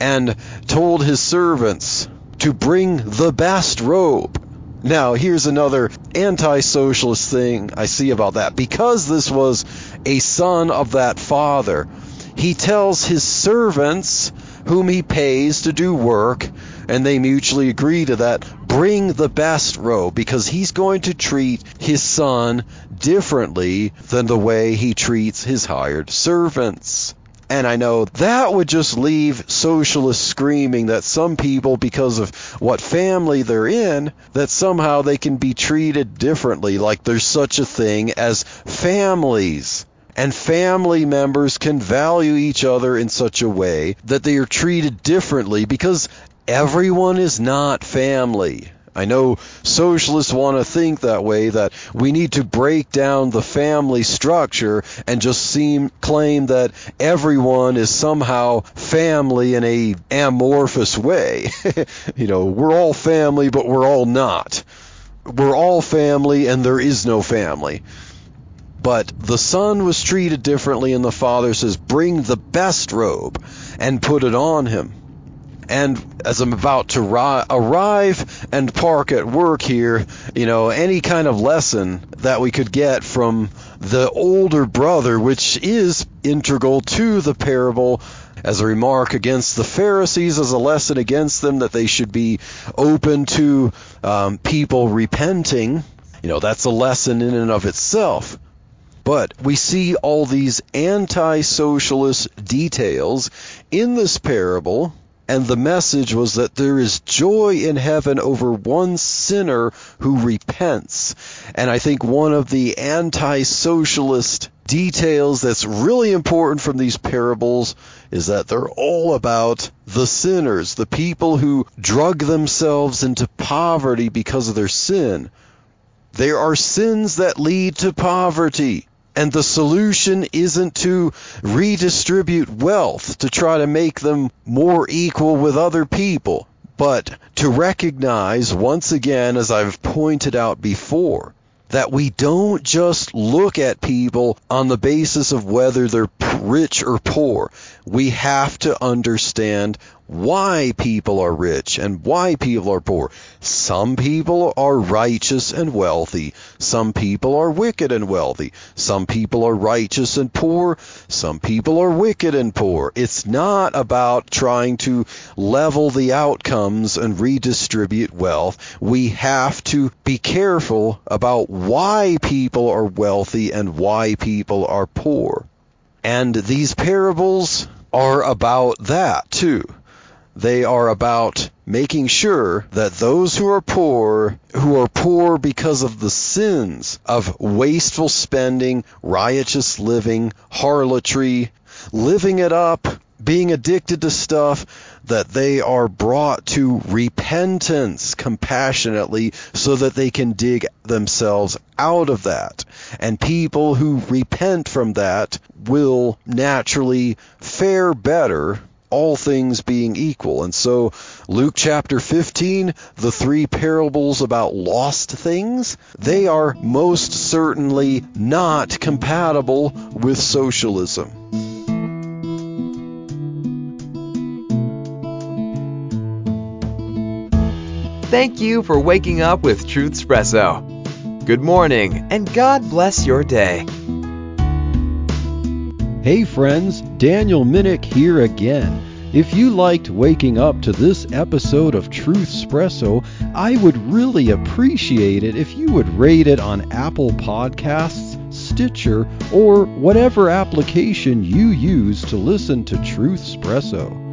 and 0.00 0.34
told 0.66 1.04
his 1.04 1.20
servants 1.20 2.08
to 2.40 2.52
bring 2.52 2.96
the 2.96 3.32
best 3.32 3.80
robe. 3.80 4.42
Now, 4.82 5.14
here's 5.14 5.46
another 5.46 5.90
anti 6.14 6.60
socialist 6.60 7.30
thing 7.30 7.70
I 7.76 7.86
see 7.86 8.10
about 8.10 8.34
that. 8.34 8.54
Because 8.54 9.08
this 9.08 9.30
was 9.30 9.64
a 10.04 10.18
son 10.18 10.70
of 10.70 10.92
that 10.92 11.18
father, 11.18 11.88
he 12.36 12.54
tells 12.54 13.04
his 13.04 13.22
servants, 13.22 14.32
whom 14.66 14.88
he 14.88 15.02
pays 15.02 15.62
to 15.62 15.72
do 15.72 15.94
work, 15.94 16.48
and 16.88 17.04
they 17.04 17.18
mutually 17.18 17.68
agree 17.68 18.04
to 18.04 18.16
that, 18.16 18.44
bring 18.66 19.12
the 19.12 19.28
best 19.28 19.76
robe 19.76 20.14
because 20.14 20.46
he's 20.46 20.72
going 20.72 21.00
to 21.02 21.14
treat 21.14 21.62
his 21.78 22.02
son 22.02 22.64
differently 22.98 23.92
than 24.08 24.26
the 24.26 24.38
way 24.38 24.74
he 24.74 24.94
treats 24.94 25.42
his 25.44 25.64
hired 25.64 26.10
servants. 26.10 27.14
And 27.48 27.64
I 27.64 27.76
know 27.76 28.06
that 28.06 28.52
would 28.52 28.68
just 28.68 28.98
leave 28.98 29.48
socialists 29.48 30.26
screaming 30.26 30.86
that 30.86 31.04
some 31.04 31.36
people, 31.36 31.76
because 31.76 32.18
of 32.18 32.34
what 32.60 32.80
family 32.80 33.42
they're 33.42 33.68
in, 33.68 34.12
that 34.32 34.50
somehow 34.50 35.02
they 35.02 35.16
can 35.16 35.36
be 35.36 35.54
treated 35.54 36.18
differently, 36.18 36.78
like 36.78 37.04
there's 37.04 37.24
such 37.24 37.60
a 37.60 37.64
thing 37.64 38.10
as 38.12 38.42
families. 38.42 39.86
And 40.16 40.34
family 40.34 41.04
members 41.04 41.58
can 41.58 41.78
value 41.78 42.34
each 42.36 42.64
other 42.64 42.96
in 42.96 43.10
such 43.10 43.42
a 43.42 43.48
way 43.48 43.96
that 44.06 44.22
they 44.22 44.38
are 44.38 44.46
treated 44.46 45.02
differently 45.02 45.66
because 45.66 46.08
everyone 46.48 47.18
is 47.18 47.38
not 47.38 47.84
family. 47.84 48.70
I 48.94 49.04
know 49.04 49.36
socialists 49.62 50.32
want 50.32 50.56
to 50.56 50.64
think 50.64 51.00
that 51.00 51.22
way 51.22 51.50
that 51.50 51.74
we 51.92 52.12
need 52.12 52.32
to 52.32 52.44
break 52.44 52.90
down 52.90 53.28
the 53.28 53.42
family 53.42 54.02
structure 54.04 54.84
and 55.06 55.20
just 55.20 55.42
seem 55.42 55.90
claim 56.00 56.46
that 56.46 56.70
everyone 56.98 57.76
is 57.76 57.94
somehow 57.94 58.60
family 58.60 59.54
in 59.54 59.64
a 59.64 59.96
amorphous 60.10 60.96
way. 60.96 61.50
you 62.16 62.26
know, 62.26 62.46
we're 62.46 62.72
all 62.72 62.94
family 62.94 63.50
but 63.50 63.68
we're 63.68 63.86
all 63.86 64.06
not. 64.06 64.64
We're 65.26 65.54
all 65.54 65.82
family 65.82 66.46
and 66.46 66.64
there 66.64 66.80
is 66.80 67.04
no 67.04 67.20
family. 67.20 67.82
But 68.86 69.12
the 69.18 69.36
son 69.36 69.84
was 69.84 70.00
treated 70.00 70.44
differently 70.44 70.92
and 70.92 71.04
the 71.04 71.10
father 71.10 71.54
says, 71.54 71.76
"Bring 71.76 72.22
the 72.22 72.36
best 72.36 72.92
robe 72.92 73.42
and 73.80 74.00
put 74.00 74.22
it 74.22 74.32
on 74.32 74.66
him." 74.66 74.92
And 75.68 76.00
as 76.24 76.40
I'm 76.40 76.52
about 76.52 76.90
to 76.90 77.00
ri- 77.00 77.42
arrive 77.50 78.46
and 78.52 78.72
park 78.72 79.10
at 79.10 79.26
work 79.26 79.60
here, 79.62 80.06
you 80.36 80.46
know, 80.46 80.68
any 80.68 81.00
kind 81.00 81.26
of 81.26 81.40
lesson 81.40 82.00
that 82.18 82.40
we 82.40 82.52
could 82.52 82.70
get 82.70 83.02
from 83.02 83.50
the 83.80 84.08
older 84.08 84.66
brother, 84.66 85.18
which 85.18 85.58
is 85.60 86.06
integral 86.22 86.80
to 86.82 87.20
the 87.20 87.34
parable, 87.34 88.00
as 88.44 88.60
a 88.60 88.66
remark 88.66 89.14
against 89.14 89.56
the 89.56 89.64
Pharisees, 89.64 90.38
as 90.38 90.52
a 90.52 90.58
lesson 90.58 90.96
against 90.96 91.42
them 91.42 91.58
that 91.58 91.72
they 91.72 91.88
should 91.88 92.12
be 92.12 92.38
open 92.78 93.26
to 93.26 93.72
um, 94.04 94.38
people 94.38 94.90
repenting. 94.90 95.82
You 96.22 96.28
know, 96.28 96.38
that's 96.38 96.66
a 96.66 96.70
lesson 96.70 97.20
in 97.20 97.34
and 97.34 97.50
of 97.50 97.66
itself. 97.66 98.38
But 99.06 99.34
we 99.40 99.54
see 99.54 99.94
all 99.94 100.26
these 100.26 100.62
anti 100.74 101.42
socialist 101.42 102.26
details 102.44 103.30
in 103.70 103.94
this 103.94 104.18
parable 104.18 104.92
and 105.28 105.46
the 105.46 105.56
message 105.56 106.12
was 106.12 106.34
that 106.34 106.56
there 106.56 106.80
is 106.80 106.98
joy 106.98 107.54
in 107.54 107.76
heaven 107.76 108.18
over 108.18 108.52
one 108.52 108.96
sinner 108.96 109.72
who 110.00 110.18
repents. 110.18 111.14
And 111.54 111.70
I 111.70 111.78
think 111.78 112.02
one 112.02 112.32
of 112.32 112.50
the 112.50 112.78
anti 112.78 113.44
socialist 113.44 114.50
details 114.66 115.40
that's 115.40 115.64
really 115.64 116.10
important 116.10 116.60
from 116.60 116.76
these 116.76 116.96
parables 116.96 117.76
is 118.10 118.26
that 118.26 118.48
they're 118.48 118.68
all 118.68 119.14
about 119.14 119.70
the 119.86 120.08
sinners, 120.08 120.74
the 120.74 120.84
people 120.84 121.36
who 121.36 121.64
drug 121.78 122.18
themselves 122.18 123.04
into 123.04 123.28
poverty 123.36 124.08
because 124.08 124.48
of 124.48 124.56
their 124.56 124.66
sin. 124.66 125.30
There 126.14 126.38
are 126.38 126.56
sins 126.56 127.16
that 127.16 127.38
lead 127.38 127.76
to 127.76 127.92
poverty. 127.92 128.88
And 129.16 129.32
the 129.32 129.42
solution 129.42 130.26
isn't 130.32 130.74
to 130.76 131.14
redistribute 131.42 132.50
wealth 132.50 133.18
to 133.18 133.30
try 133.30 133.58
to 133.58 133.66
make 133.66 133.98
them 133.98 134.30
more 134.44 134.86
equal 134.90 135.36
with 135.36 135.56
other 135.56 135.86
people, 135.86 136.46
but 136.76 137.10
to 137.36 137.48
recognize, 137.48 138.52
once 138.52 138.92
again, 138.92 139.38
as 139.38 139.50
I've 139.50 139.82
pointed 139.82 140.36
out 140.36 140.60
before, 140.60 141.32
that 141.70 141.90
we 141.90 142.10
don't 142.10 142.62
just 142.62 143.14
look 143.14 143.58
at 143.58 143.80
people 143.80 144.38
on 144.50 144.68
the 144.68 144.76
basis 144.76 145.32
of 145.32 145.46
whether 145.46 145.88
they're 145.88 146.10
rich 146.40 146.82
or 146.82 146.98
poor. 146.98 147.50
We 147.86 148.10
have 148.10 148.58
to 148.60 148.84
understand 148.84 149.78
why 150.06 150.72
people 150.76 151.20
are 151.20 151.34
rich 151.34 151.78
and 151.78 152.04
why 152.04 152.36
people 152.36 152.72
are 152.72 152.80
poor. 152.80 153.10
Some 153.40 153.96
people 153.96 154.52
are 154.56 154.78
righteous 154.78 155.52
and 155.52 155.74
wealthy. 155.74 156.34
Some 156.58 156.92
people 156.92 157.36
are 157.36 157.50
wicked 157.50 157.90
and 157.90 158.08
wealthy. 158.08 158.52
Some 158.74 159.06
people 159.06 159.44
are 159.44 159.54
righteous 159.54 160.16
and 160.16 160.32
poor. 160.32 160.78
Some 161.08 161.40
people 161.40 161.80
are 161.80 161.90
wicked 161.90 162.34
and 162.34 162.54
poor. 162.54 162.92
It's 162.94 163.26
not 163.26 163.74
about 163.74 164.30
trying 164.30 164.76
to 164.78 165.06
level 165.36 165.90
the 165.90 166.12
outcomes 166.12 166.96
and 166.96 167.18
redistribute 167.18 168.12
wealth. 168.12 168.76
We 168.80 169.08
have 169.10 169.62
to 169.64 169.90
be 170.04 170.18
careful 170.18 171.00
about 171.06 171.50
why 171.50 172.18
people 172.22 172.70
are 172.70 172.84
wealthy 172.84 173.52
and 173.52 173.76
why 173.76 174.14
people 174.14 174.66
are 174.66 174.86
poor. 174.86 175.46
And 176.04 176.34
these 176.34 176.74
parables 176.74 177.66
are 177.92 178.22
about 178.22 178.78
that 178.84 179.30
too. 179.30 179.64
They 180.38 180.64
are 180.64 180.88
about 180.88 181.48
making 181.64 182.08
sure 182.08 182.66
that 182.72 182.92
those 182.92 183.38
who 183.38 183.48
are 183.48 183.62
poor, 183.62 184.38
who 184.54 184.78
are 184.78 184.86
poor 184.86 185.38
because 185.38 185.82
of 185.82 185.98
the 185.98 186.10
sins 186.10 186.98
of 187.06 187.40
wasteful 187.40 188.10
spending, 188.10 188.84
riotous 189.02 189.78
living, 189.78 190.34
harlotry, 190.50 191.52
living 191.90 192.38
it 192.38 192.52
up, 192.52 192.86
being 193.24 193.50
addicted 193.50 194.02
to 194.02 194.10
stuff, 194.10 194.66
that 195.06 195.28
they 195.28 195.62
are 195.62 195.88
brought 195.88 196.44
to 196.44 196.82
repentance 196.86 198.14
compassionately 198.14 199.32
so 199.54 199.76
that 199.76 199.94
they 199.94 200.10
can 200.10 200.32
dig 200.32 200.66
themselves 200.82 201.56
out 201.78 202.10
of 202.10 202.24
that. 202.24 202.66
And 203.00 203.18
people 203.18 203.74
who 203.74 204.02
repent 204.10 204.68
from 204.68 204.92
that 204.92 205.38
will 205.64 206.18
naturally 206.26 207.16
fare 207.40 207.94
better 207.94 208.60
all 208.90 209.16
things 209.16 209.60
being 209.60 209.96
equal. 209.96 210.44
And 210.44 210.54
so, 210.54 210.92
Luke 211.28 211.54
chapter 211.56 212.00
15, 212.00 212.74
the 212.96 213.12
three 213.12 213.46
parables 213.46 214.22
about 214.22 214.54
lost 214.54 215.10
things, 215.10 215.76
they 215.98 216.26
are 216.26 216.54
most 216.60 217.12
certainly 217.12 218.04
not 218.14 218.78
compatible 218.80 219.70
with 219.92 220.18
socialism. 220.18 221.10
Thank 228.10 228.40
you 228.40 228.62
for 228.62 228.78
waking 228.78 229.20
up 229.20 229.42
with 229.42 229.66
Truthspresso. 229.66 231.26
Good 231.26 231.40
morning, 231.40 232.06
and 232.10 232.32
God 232.32 232.62
bless 232.70 233.04
your 233.04 233.24
day. 233.24 233.66
Hey 236.06 236.22
friends, 236.22 236.82
Daniel 236.98 237.44
Minnick 237.44 237.84
here 237.84 238.20
again. 238.20 238.80
If 239.12 239.34
you 239.34 239.50
liked 239.50 239.90
waking 239.90 240.38
up 240.38 240.62
to 240.62 240.70
this 240.70 241.04
episode 241.12 241.74
of 241.74 241.90
Truthspresso, 241.90 243.04
I 243.34 243.56
would 243.56 243.76
really 243.92 244.30
appreciate 244.30 245.24
it 245.24 245.34
if 245.34 245.56
you 245.56 245.66
would 245.72 245.88
rate 245.98 246.28
it 246.28 246.38
on 246.38 246.70
Apple 246.70 247.10
Podcasts, 247.10 248.32
Stitcher, 248.32 249.08
or 249.32 249.64
whatever 249.64 250.30
application 250.30 251.24
you 251.24 251.48
use 251.48 252.02
to 252.02 252.16
listen 252.16 252.64
to 252.66 252.76
Truthspresso. 252.76 254.05